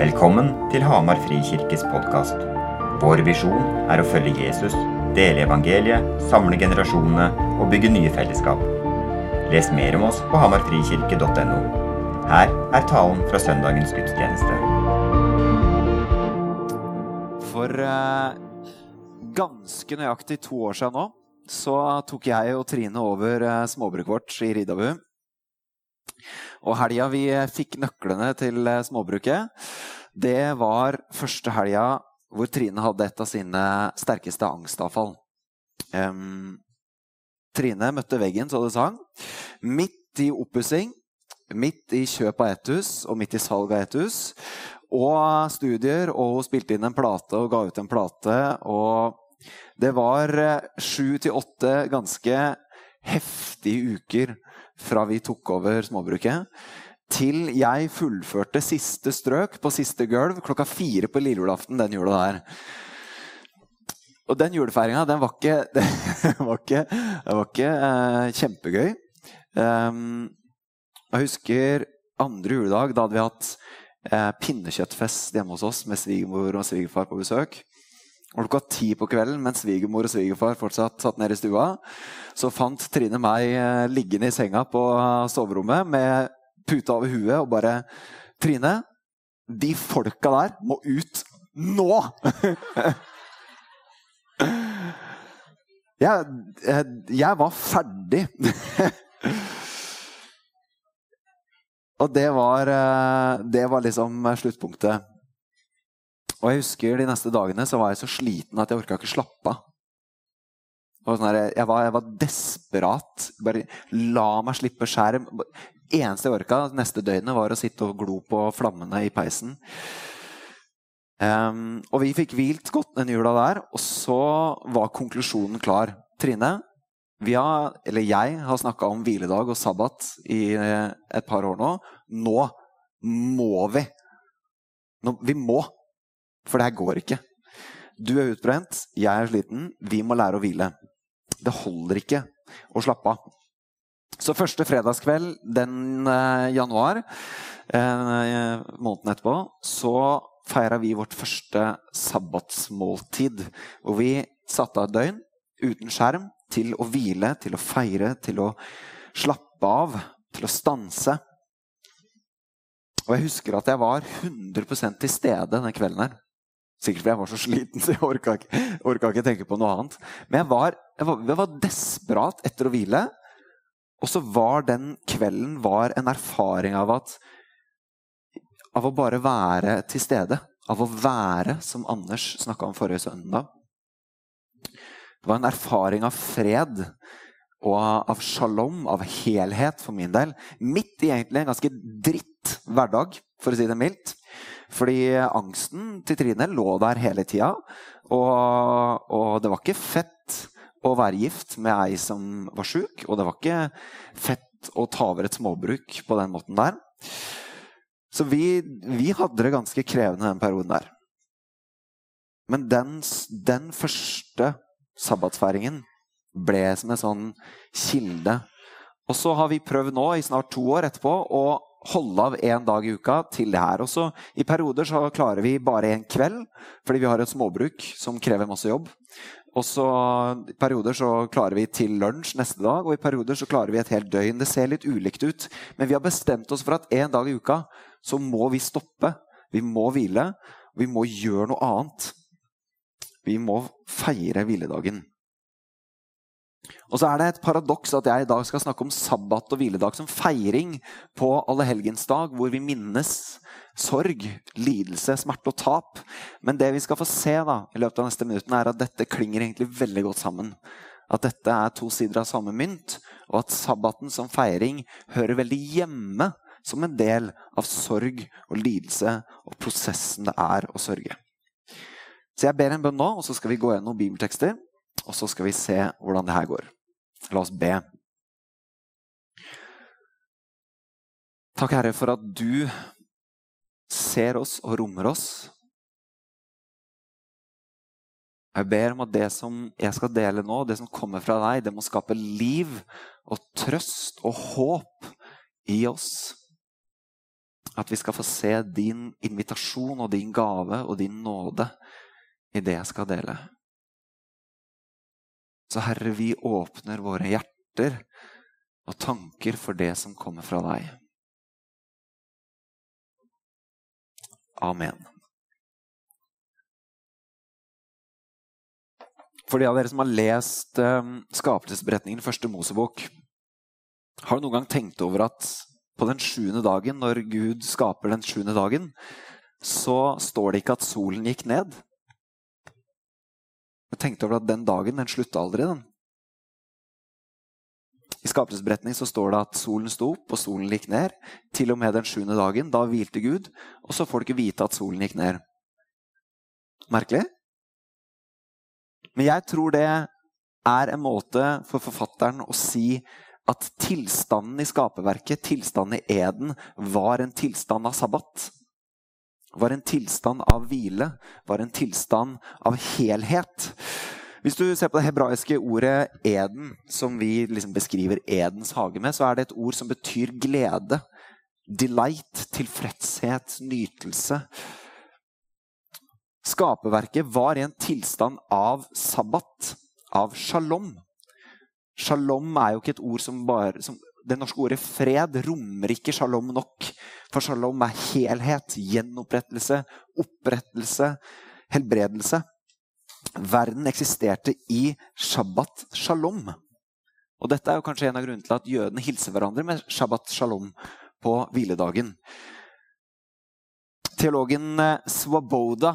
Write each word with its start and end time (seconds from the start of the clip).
Velkommen 0.00 0.46
til 0.72 0.80
Hamar 0.80 1.18
Frikirkes 1.26 1.82
podkast. 1.92 2.38
Vår 3.02 3.20
visjon 3.26 3.66
er 3.92 4.00
å 4.00 4.06
følge 4.08 4.46
Jesus, 4.46 4.72
dele 5.12 5.42
evangeliet, 5.44 6.06
samle 6.30 6.56
generasjonene 6.56 7.26
og 7.60 7.68
bygge 7.68 7.90
nye 7.92 8.08
fellesskap. 8.14 8.62
Les 9.52 9.68
mer 9.76 9.98
om 9.98 10.06
oss 10.08 10.22
på 10.30 10.40
hamarfrikirke.no. 10.40 11.58
Her 12.30 12.48
er 12.78 12.88
talen 12.88 13.20
fra 13.28 13.42
søndagens 13.44 13.92
gudstjeneste. 13.92 14.56
For 17.52 17.84
eh, 17.84 18.40
ganske 19.36 20.00
nøyaktig 20.00 20.40
to 20.48 20.64
år 20.70 20.80
siden 20.80 20.96
nå 20.96 21.06
så 21.60 21.76
tok 22.08 22.32
jeg 22.32 22.56
og 22.56 22.64
Trine 22.72 23.04
over 23.04 23.44
eh, 23.44 23.68
småbruket 23.68 24.16
vårt 24.16 24.40
i 24.48 24.54
Ridabu. 24.62 24.94
Og 26.64 26.78
helga 26.80 27.08
vi 27.12 27.24
fikk 27.52 27.78
nøklene 27.82 28.32
til 28.38 28.62
eh, 28.66 28.84
småbruket, 28.86 29.50
det 30.14 30.52
var 30.58 30.98
første 31.14 31.52
helga 31.54 32.00
hvor 32.30 32.50
Trine 32.50 32.82
hadde 32.82 33.06
et 33.06 33.22
av 33.22 33.28
sine 33.28 33.62
sterkeste 33.98 34.46
angstavfall. 34.46 35.14
Um, 35.94 36.58
Trine 37.56 37.90
møtte 37.94 38.18
veggen 38.20 38.50
så 38.50 38.60
det 38.62 38.74
sang. 38.76 38.98
Midt 39.66 40.22
i 40.22 40.28
oppussing, 40.30 40.92
midt 41.54 41.94
i 41.96 42.04
kjøp 42.06 42.42
av 42.44 42.52
ett 42.54 42.70
hus 42.70 42.90
og 43.10 43.18
midt 43.18 43.34
i 43.34 43.42
salg 43.42 43.72
av 43.74 43.82
ett 43.82 43.96
hus. 43.98 44.20
Og 44.90 45.50
studier, 45.54 46.10
og 46.10 46.36
hun 46.38 46.46
spilte 46.46 46.74
inn 46.74 46.86
en 46.86 46.94
plate 46.94 47.38
og 47.38 47.50
ga 47.50 47.64
ut 47.66 47.82
en 47.82 47.90
plate. 47.90 48.38
Og 48.70 49.50
det 49.80 49.92
var 49.96 50.34
eh, 50.38 50.70
sju 50.78 51.18
til 51.22 51.36
åtte 51.38 51.86
ganske 51.90 52.40
heftige 53.10 53.96
uker 53.96 54.34
fra 54.80 55.04
vi 55.08 55.20
tok 55.24 55.52
over 55.56 55.84
småbruket, 55.86 56.48
til 57.10 57.50
jeg 57.58 57.90
fullførte 57.92 58.62
siste 58.62 59.12
strøk 59.14 59.58
på 59.62 59.72
siste 59.74 60.06
gulv 60.10 60.38
klokka 60.46 60.66
fire 60.68 61.10
på 61.10 61.22
lille 61.22 61.42
julaften 61.42 61.80
den 61.80 61.96
jula 61.98 62.20
der. 62.20 62.40
Og 64.30 64.38
den 64.38 64.54
julefeiringa, 64.54 65.02
den 65.08 65.18
var 65.18 65.32
ikke, 65.34 65.56
den 66.22 66.44
var 66.46 66.60
ikke, 66.60 66.84
den 66.90 67.40
var 67.40 67.48
ikke 67.48 67.70
eh, 67.70 68.34
kjempegøy. 68.38 68.92
Um, 69.58 70.28
jeg 71.10 71.26
husker 71.26 71.86
andre 72.22 72.60
juledag, 72.60 72.94
da 72.94 73.06
hadde 73.06 73.16
vi 73.16 73.24
hatt 73.24 73.48
eh, 74.12 74.30
pinnekjøttfest 74.38 75.34
hjemme 75.34 75.56
hos 75.56 75.66
oss 75.66 75.82
med 75.90 75.98
svigermor 75.98 76.60
og 76.60 76.66
svigerfar 76.68 77.08
på 77.10 77.18
besøk. 77.18 77.58
Og 78.30 78.46
klokka 78.46 78.60
ti 78.70 78.92
på 78.94 79.08
kvelden, 79.10 79.40
mens 79.42 79.64
svigermor 79.64 80.06
og 80.06 80.12
svigerfar 80.12 80.54
fortsatt 80.58 81.02
satt 81.02 81.16
nede 81.18 81.34
i 81.34 81.38
stua, 81.40 81.64
så 82.38 82.46
fant 82.54 82.78
Trine 82.94 83.18
meg 83.18 83.42
eh, 83.58 83.90
liggende 83.90 84.30
i 84.30 84.34
senga 84.34 84.62
på 84.70 84.82
soverommet 85.32 85.88
med 85.90 86.28
puta 86.68 86.92
over 86.94 87.08
huet 87.10 87.40
og 87.40 87.48
bare 87.50 87.82
'Trine, 88.40 88.82
de 89.50 89.74
folka 89.74 90.30
der 90.30 90.54
må 90.62 90.78
ut 90.86 91.24
nå!' 91.58 92.06
jeg, 96.04 96.24
jeg, 96.64 96.84
jeg 97.10 97.38
var 97.42 97.50
ferdig. 97.50 98.28
og 102.02 102.08
det 102.14 102.30
var, 102.38 102.62
eh, 102.78 103.32
det 103.58 103.66
var 103.74 103.80
liksom 103.82 104.22
sluttpunktet. 104.38 105.02
Og 106.40 106.52
jeg 106.52 106.62
husker 106.62 107.00
De 107.00 107.08
neste 107.08 107.32
dagene 107.32 107.66
så 107.68 107.80
var 107.80 107.92
jeg 107.92 108.00
så 108.02 108.08
sliten 108.08 108.60
at 108.62 108.70
jeg 108.70 108.80
orka 108.80 108.96
ikke 108.98 109.10
slappe 109.10 109.52
av. 109.52 109.66
Sånn 111.00 111.24
jeg, 111.32 111.66
var, 111.66 111.84
jeg, 111.86 111.94
var, 111.96 112.08
desperat. 112.20 113.26
Bare 113.42 113.64
la 113.96 114.28
meg 114.44 114.58
slippe 114.58 114.88
skjerm. 114.88 115.26
eneste 115.90 116.28
jeg 116.28 116.36
orka 116.36 116.62
neste 116.76 117.02
døgnet, 117.02 117.34
var 117.34 117.50
å 117.50 117.58
sitte 117.58 117.88
og 117.88 117.98
glo 117.98 118.20
på 118.28 118.44
flammene 118.54 119.02
i 119.06 119.12
peisen. 119.12 119.56
Um, 121.20 121.80
og 121.92 122.04
vi 122.04 122.14
fikk 122.16 122.32
hvilt 122.36 122.70
godt 122.72 122.94
den 122.96 123.10
jula 123.12 123.32
der, 123.36 123.62
og 123.72 123.80
så 123.82 124.20
var 124.72 124.92
konklusjonen 124.96 125.60
klar. 125.60 125.96
Trine, 126.20 126.60
har, 127.26 127.74
eller 127.88 128.06
jeg 128.06 128.38
har 128.44 128.60
snakka 128.60 128.88
om 128.88 129.02
hviledag 129.04 129.50
og 129.52 129.58
sabbat 129.58 130.06
i 130.32 130.54
eh, 130.56 130.88
et 131.12 131.26
par 131.26 131.44
år 131.44 131.58
nå. 131.60 131.74
Nå 132.16 132.38
må 133.04 133.66
vi. 133.72 133.84
Nå, 135.04 135.16
vi 135.24 135.36
må. 135.36 135.60
For 136.50 136.58
det 136.58 136.70
her 136.70 136.78
går 136.80 137.02
ikke. 137.02 137.20
Du 138.00 138.14
er 138.18 138.32
utbrent, 138.32 138.84
jeg 138.96 139.10
er 139.10 139.28
sliten. 139.30 139.68
Vi 139.80 140.00
må 140.06 140.16
lære 140.18 140.38
å 140.38 140.42
hvile. 140.42 140.70
Det 141.40 141.52
holder 141.62 142.00
ikke 142.00 142.24
å 142.74 142.82
slappe 142.84 143.12
av. 143.12 143.28
Så 144.20 144.34
første 144.36 144.66
fredagskveld 144.68 145.38
den 145.56 146.08
eh, 146.10 146.50
januar, 146.52 147.00
eh, 147.72 148.60
måneden 148.76 149.12
etterpå, 149.14 149.36
så 149.64 149.94
feira 150.50 150.76
vi 150.82 150.92
vårt 150.98 151.16
første 151.16 151.62
sabbatsmåltid. 151.96 153.46
Hvor 153.84 153.96
vi 154.00 154.12
satte 154.50 154.82
av 154.82 154.90
et 154.90 154.96
døgn 154.96 155.20
uten 155.62 155.92
skjerm 155.92 156.28
til 156.52 156.74
å 156.76 156.86
hvile, 156.90 157.32
til 157.40 157.56
å 157.56 157.62
feire, 157.62 158.14
til 158.20 158.42
å 158.44 158.50
slappe 159.16 159.70
av, 159.84 159.96
til 160.34 160.46
å 160.46 160.52
stanse. 160.52 161.16
Og 163.06 163.14
jeg 163.16 163.26
husker 163.26 163.56
at 163.56 163.70
jeg 163.70 163.80
var 163.80 164.04
100% 164.22 165.00
til 165.00 165.12
stede 165.12 165.62
den 165.62 165.76
kvelden 165.76 166.04
her. 166.04 166.18
Sikkert 166.80 167.02
fordi 167.02 167.12
jeg 167.12 167.20
var 167.20 167.28
så 167.28 167.38
sliten, 167.40 167.82
så 167.84 167.92
jeg 167.92 168.04
orka 168.06 168.36
ikke, 168.38 168.60
orka 168.88 169.10
ikke 169.12 169.24
tenke 169.26 169.46
på 169.48 169.58
noe 169.60 169.72
annet. 169.74 169.96
Men 170.28 170.40
jeg 170.40 170.48
var, 170.52 170.76
jeg, 170.96 171.08
var, 171.10 171.24
jeg 171.28 171.40
var, 171.42 171.58
desperat 171.66 172.46
etter 172.48 172.68
å 172.68 172.72
hvile. 172.72 173.02
Og 174.00 174.08
så 174.08 174.22
var 174.24 174.64
den 174.64 174.94
kvelden 175.08 175.58
var 175.60 175.92
en 176.00 176.08
erfaring 176.08 176.78
av 176.78 176.96
at 177.00 177.18
Av 178.78 178.84
å 178.86 178.92
bare 178.94 179.18
være 179.18 179.80
til 179.90 179.98
stede. 179.98 180.36
Av 180.70 180.78
å 180.78 180.86
være, 180.86 181.56
som 181.58 181.82
Anders 181.90 182.36
snakka 182.38 182.68
om 182.68 182.74
forrige 182.76 183.02
søndag. 183.02 183.48
Det 184.62 185.26
var 185.26 185.40
en 185.40 185.48
erfaring 185.48 186.06
av 186.06 186.14
fred 186.14 186.78
og 187.66 187.74
av 187.80 188.22
shalom, 188.24 188.86
av 188.88 189.02
helhet, 189.04 189.82
for 189.82 189.92
min 189.92 190.12
del. 190.14 190.30
Midt 190.62 191.02
i 191.02 191.10
egentlig 191.10 191.42
en 191.42 191.50
ganske 191.50 191.72
dritt 192.06 192.54
hverdag, 192.64 193.18
for 193.42 193.52
å 193.52 193.58
si 193.58 193.66
det 193.68 193.76
mildt. 193.76 194.14
Fordi 194.70 195.00
angsten 195.24 195.98
til 196.06 196.18
Trine 196.20 196.46
lå 196.50 196.76
der 196.82 197.00
hele 197.02 197.24
tida. 197.28 197.52
Og, 198.10 199.10
og, 199.10 199.40
det 199.42 199.50
var 199.50 199.62
ikke 199.62 199.78
fett 199.78 200.38
å 200.86 200.94
være 200.98 201.20
gift 201.20 201.58
med 201.60 201.74
ei 201.74 201.98
som 202.00 202.48
var 202.56 202.68
sjuk. 202.68 203.04
Og 203.08 203.18
det 203.18 203.26
var 203.26 203.38
ikke 203.38 203.60
fett 204.14 204.72
å 204.78 204.86
ta 204.90 205.10
over 205.12 205.26
et 205.26 205.36
småbruk 205.36 206.00
på 206.06 206.18
den 206.18 206.32
måten 206.32 206.58
der. 206.58 206.78
Så 208.10 208.26
vi, 208.26 208.60
vi 208.60 209.12
hadde 209.14 209.42
det 209.42 209.54
ganske 209.54 209.86
krevende 209.86 210.26
den 210.26 210.42
perioden 210.42 210.74
der. 210.74 210.88
Men 212.50 212.66
den, 212.70 212.98
den 213.46 213.70
første 213.74 214.54
sabbatsfeiringen 214.98 215.84
ble 216.34 216.64
som 216.78 216.90
en 216.90 217.00
sånn 217.00 217.26
kilde. 217.70 218.40
Og 219.10 219.16
så 219.18 219.34
har 219.38 219.50
vi 219.50 219.62
prøvd 219.62 219.94
nå 219.94 220.06
i 220.16 220.24
snart 220.26 220.50
to 220.54 220.64
år 220.74 220.88
etterpå 220.88 221.12
å 221.30 221.44
holde 221.88 222.22
av 222.22 222.36
én 222.44 222.64
dag 222.64 222.84
i 222.84 222.92
uka 222.92 223.22
til 223.32 223.52
det 223.54 223.60
her. 223.60 223.82
Også 223.84 224.10
I 224.36 224.44
perioder 224.44 224.88
så 224.88 225.06
klarer 225.14 225.42
vi 225.44 225.58
bare 225.58 225.94
en 225.94 226.04
kveld, 226.04 226.42
fordi 226.86 227.00
vi 227.00 227.08
har 227.08 227.22
et 227.22 227.30
småbruk 227.30 227.80
som 227.96 228.20
krever 228.20 228.48
masse 228.48 228.68
jobb. 228.68 228.88
Og 229.56 229.64
så 229.66 229.86
I 230.52 230.54
perioder 230.60 230.94
så 230.94 231.10
klarer 231.32 231.58
vi 231.58 231.66
til 231.66 231.96
lunsj 231.98 232.36
neste 232.38 232.62
dag, 232.62 232.86
og 232.86 232.94
i 232.94 233.02
perioder 233.02 233.38
så 233.38 233.48
klarer 233.50 233.72
vi 233.74 233.80
et 233.80 233.92
helt 233.94 234.10
døgn. 234.12 234.38
Det 234.38 234.48
ser 234.48 234.70
litt 234.70 234.86
ulikt 234.86 235.24
ut, 235.24 235.48
men 235.78 235.88
vi 235.88 235.96
har 235.96 236.04
bestemt 236.04 236.52
oss 236.52 236.62
for 236.66 236.76
at 236.76 236.86
en 236.94 237.10
dag 237.10 237.28
i 237.28 237.34
uka 237.34 237.64
så 238.04 238.20
må 238.20 238.48
vi 238.52 238.62
stoppe. 238.62 239.14
Vi 239.50 239.64
må 239.64 239.88
hvile. 239.94 240.30
Vi 240.78 240.86
må 240.86 241.02
gjøre 241.08 241.50
noe 241.50 241.66
annet. 241.66 242.12
Vi 243.26 243.36
må 243.42 243.64
feire 243.90 244.44
hviledagen. 244.46 245.02
Og 246.90 247.00
så 247.00 247.08
er 247.08 247.20
det 247.20 247.28
et 247.30 247.40
paradoks 247.44 247.94
at 247.98 248.08
jeg 248.10 248.24
i 248.24 248.28
dag 248.28 248.42
skal 248.48 248.62
snakke 248.62 248.84
om 248.86 248.92
sabbat 248.94 249.54
og 249.54 249.60
hviledag 249.60 249.96
som 249.98 250.08
feiring 250.10 250.76
på 251.18 251.30
allehelgensdag, 251.50 252.34
hvor 252.36 252.52
vi 252.52 252.62
minnes 252.62 253.12
sorg, 253.78 254.26
lidelse, 254.58 255.16
smerte 255.22 255.52
og 255.52 255.58
tap. 255.60 256.02
Men 256.44 256.58
det 256.60 256.72
vi 256.74 256.82
skal 256.84 256.98
få 257.00 257.08
se 257.08 257.36
da, 257.46 257.62
i 257.74 257.82
løpet 257.82 258.02
av 258.02 258.10
neste 258.10 258.28
minutten, 258.28 258.56
er 258.56 258.72
at 258.72 258.80
dette 258.80 259.08
klinger 259.08 259.44
egentlig 259.44 259.70
veldig 259.80 260.06
godt 260.10 260.22
sammen. 260.22 260.52
At 261.10 261.24
dette 261.26 261.54
er 261.54 261.72
to 261.74 261.88
sider 261.90 262.22
av 262.22 262.28
samme 262.28 262.54
mynt, 262.54 262.98
og 263.30 263.42
at 263.42 263.54
sabbaten 263.54 264.12
som 264.12 264.30
feiring 264.30 264.84
hører 265.14 265.38
veldig 265.40 265.58
hjemme 265.74 266.30
som 266.66 266.84
en 266.84 266.96
del 266.96 267.30
av 267.56 267.66
sorg 267.66 268.20
og 268.50 268.58
lidelse 268.60 269.16
og 269.48 269.56
prosessen 269.62 270.28
det 270.28 270.34
er 270.36 270.66
å 270.70 270.82
sørge. 270.82 271.16
Så 272.36 272.48
jeg 272.48 272.56
ber 272.56 272.72
en 272.74 272.82
bønn 272.84 272.96
nå, 272.96 273.08
og 273.18 273.24
så 273.24 273.34
skal 273.36 273.52
vi 273.52 273.60
gå 273.60 273.72
gjennom 273.74 273.96
bibeltekster. 273.96 274.54
Og 275.10 275.16
så 275.18 275.26
skal 275.26 275.48
vi 275.48 275.56
se 275.56 275.76
hvordan 275.98 276.26
det 276.26 276.36
her 276.36 276.46
går. 276.46 276.68
La 277.34 277.42
oss 277.42 277.50
be. 277.50 277.74
Takk, 281.58 281.74
Herre, 281.74 281.92
for 281.92 282.14
at 282.14 282.22
du 282.22 282.64
ser 283.90 284.38
oss 284.38 284.60
og 284.62 284.78
rommer 284.78 285.10
oss. 285.10 285.50
Jeg 288.54 288.66
ber 288.70 288.94
om 288.94 289.02
at 289.04 289.12
det 289.12 289.28
som 289.34 289.66
jeg 289.78 289.94
skal 289.98 290.14
dele 290.14 290.42
nå, 290.46 290.62
det 290.66 290.78
som 290.78 290.88
kommer 290.90 291.22
fra 291.22 291.38
deg, 291.42 291.66
det 291.66 291.74
må 291.74 291.82
skape 291.84 292.14
liv 292.14 292.80
og 293.26 293.42
trøst 293.58 294.22
og 294.26 294.34
håp 294.54 295.10
i 295.70 295.84
oss. 295.90 296.10
At 297.78 297.90
vi 297.90 297.98
skal 297.98 298.14
få 298.14 298.26
se 298.26 298.56
din 298.66 299.08
invitasjon 299.26 300.02
og 300.02 300.10
din 300.14 300.32
gave 300.34 300.82
og 300.82 300.98
din 300.98 301.22
nåde 301.22 301.66
i 302.54 302.62
det 302.62 302.78
jeg 302.78 302.90
skal 302.90 303.10
dele. 303.10 303.36
Så 305.70 305.82
Herre, 305.86 306.10
vi 306.10 306.32
åpner 306.34 307.02
våre 307.04 307.30
hjerter 307.30 308.00
og 308.90 308.96
tanker 308.98 309.58
for 309.60 309.78
det 309.78 309.92
som 309.98 310.16
kommer 310.18 310.42
fra 310.42 310.58
deg. 310.64 310.88
Amen. 314.60 314.98
For 319.50 319.58
de 319.58 319.66
av 319.66 319.78
dere 319.78 319.90
som 319.90 320.02
har 320.02 320.10
lest 320.10 320.78
um, 320.78 321.20
skapelsesberetningen, 321.34 322.22
første 322.22 322.50
Mosebok, 322.50 323.02
har 324.26 324.38
du 324.38 324.44
noen 324.44 324.60
gang 324.60 324.68
tenkt 324.70 325.02
over 325.02 325.24
at 325.26 325.46
på 325.98 326.06
den 326.08 326.20
sjuende 326.22 326.62
dagen, 326.64 327.00
når 327.02 327.22
Gud 327.30 327.64
skaper 327.66 328.12
den 328.12 328.22
sjuende 328.24 328.54
dagen, 328.56 328.90
så 329.60 330.16
står 330.22 330.52
det 330.52 330.62
ikke 330.62 330.78
at 330.78 330.86
solen 330.86 331.26
gikk 331.28 331.44
ned. 331.50 331.74
Jeg 333.90 334.02
tenkte 334.02 334.26
over 334.26 334.38
at 334.38 334.46
den 334.46 334.64
dagen 334.66 335.00
den 335.00 335.10
slutta 335.10 335.40
aldri. 335.40 335.66
den. 335.66 335.82
I 338.20 338.28
skapelsesberetning 338.28 338.94
står 338.94 339.32
det 339.32 339.40
at 339.40 339.56
solen 339.56 339.88
sto 339.88 340.12
opp, 340.12 340.26
og 340.28 340.38
solen 340.38 340.68
gikk 340.68 340.90
ned. 340.92 341.14
Til 341.56 341.72
og 341.72 341.78
med 341.80 341.94
den 341.96 342.04
sjuende 342.04 342.36
dagen. 342.36 342.70
Da 342.70 342.84
hvilte 342.84 343.22
Gud, 343.24 343.48
og 343.82 343.96
så 343.96 344.04
får 344.04 344.20
du 344.20 344.28
ikke 344.28 344.42
vite 344.42 344.66
at 344.66 344.76
solen 344.76 345.00
gikk 345.00 345.16
ned. 345.18 345.40
Merkelig? 346.92 347.24
Men 349.16 349.26
jeg 349.26 349.46
tror 349.48 349.74
det 349.74 349.86
er 349.86 350.92
en 350.92 351.02
måte 351.02 351.44
for 351.66 351.82
forfatteren 351.82 352.44
å 352.44 352.54
si 352.54 353.00
at 353.50 353.66
tilstanden 353.82 354.60
i 354.62 354.68
skaperverket, 354.68 355.42
tilstanden 355.42 355.98
i 355.98 356.18
eden, 356.20 356.52
var 356.76 357.24
en 357.24 357.32
tilstand 357.34 357.88
av 357.88 357.96
sabbat. 357.96 358.50
Var 359.56 359.74
en 359.74 359.82
tilstand 359.82 360.44
av 360.46 360.68
hvile, 360.70 361.10
var 361.46 361.58
en 361.58 361.72
tilstand 361.74 362.38
av 362.66 362.76
helhet. 362.76 363.72
Hvis 364.44 364.56
du 364.56 364.64
ser 364.76 364.88
på 364.88 365.00
det 365.00 365.08
hebraiske 365.08 365.58
ordet 365.58 366.08
'eden', 366.24 366.76
som 366.88 367.18
vi 367.18 367.46
liksom 367.46 367.72
beskriver 367.72 368.18
Edens 368.26 368.72
hage 368.72 369.00
med, 369.00 369.14
så 369.14 369.24
er 369.24 369.34
det 369.34 369.42
et 369.42 369.56
ord 369.56 369.74
som 369.74 369.88
betyr 369.88 370.32
glede. 370.40 371.00
Delight, 371.68 372.48
tilfredshet, 372.52 373.60
nytelse. 373.60 374.40
Skaperverket 376.44 377.26
var 377.26 377.56
i 377.56 377.60
en 377.60 377.74
tilstand 377.78 378.38
av 378.50 378.86
sabbat, 378.94 379.76
av 380.12 380.34
shalom. 380.34 380.96
Shalom 381.98 382.56
er 382.56 382.72
jo 382.72 382.80
ikke 382.80 382.96
et 382.96 383.04
ord 383.04 383.20
som 383.20 383.46
bare 383.46 383.82
som, 383.82 383.98
Det 384.26 384.36
norske 384.38 384.60
ordet 384.60 384.78
fred 384.80 385.40
rommer 385.46 385.92
ikke 385.94 386.14
shalom 386.14 386.52
nok. 386.54 386.88
For 387.32 387.44
shalom 387.44 387.82
er 387.86 387.94
helhet, 388.10 388.76
gjenopprettelse, 388.76 389.82
opprettelse, 390.20 391.14
helbredelse. 391.72 392.42
Verden 393.50 393.88
eksisterte 393.90 394.54
i 394.72 394.90
shabbat 395.18 395.86
shalom. 395.96 396.50
Og 397.40 397.48
Dette 397.48 397.72
er 397.72 397.84
kanskje 397.84 398.10
en 398.10 398.18
av 398.20 398.24
grunnene 398.26 398.44
til 398.44 398.56
at 398.56 398.68
jødene 398.68 399.04
hilser 399.04 399.32
hverandre 399.32 399.64
med 399.66 399.84
shabbat 399.88 400.32
shalom 400.34 400.68
på 401.24 401.36
hviledagen. 401.54 402.12
Teologen 404.20 404.74
eh, 404.80 404.98
Swaboda 405.08 405.94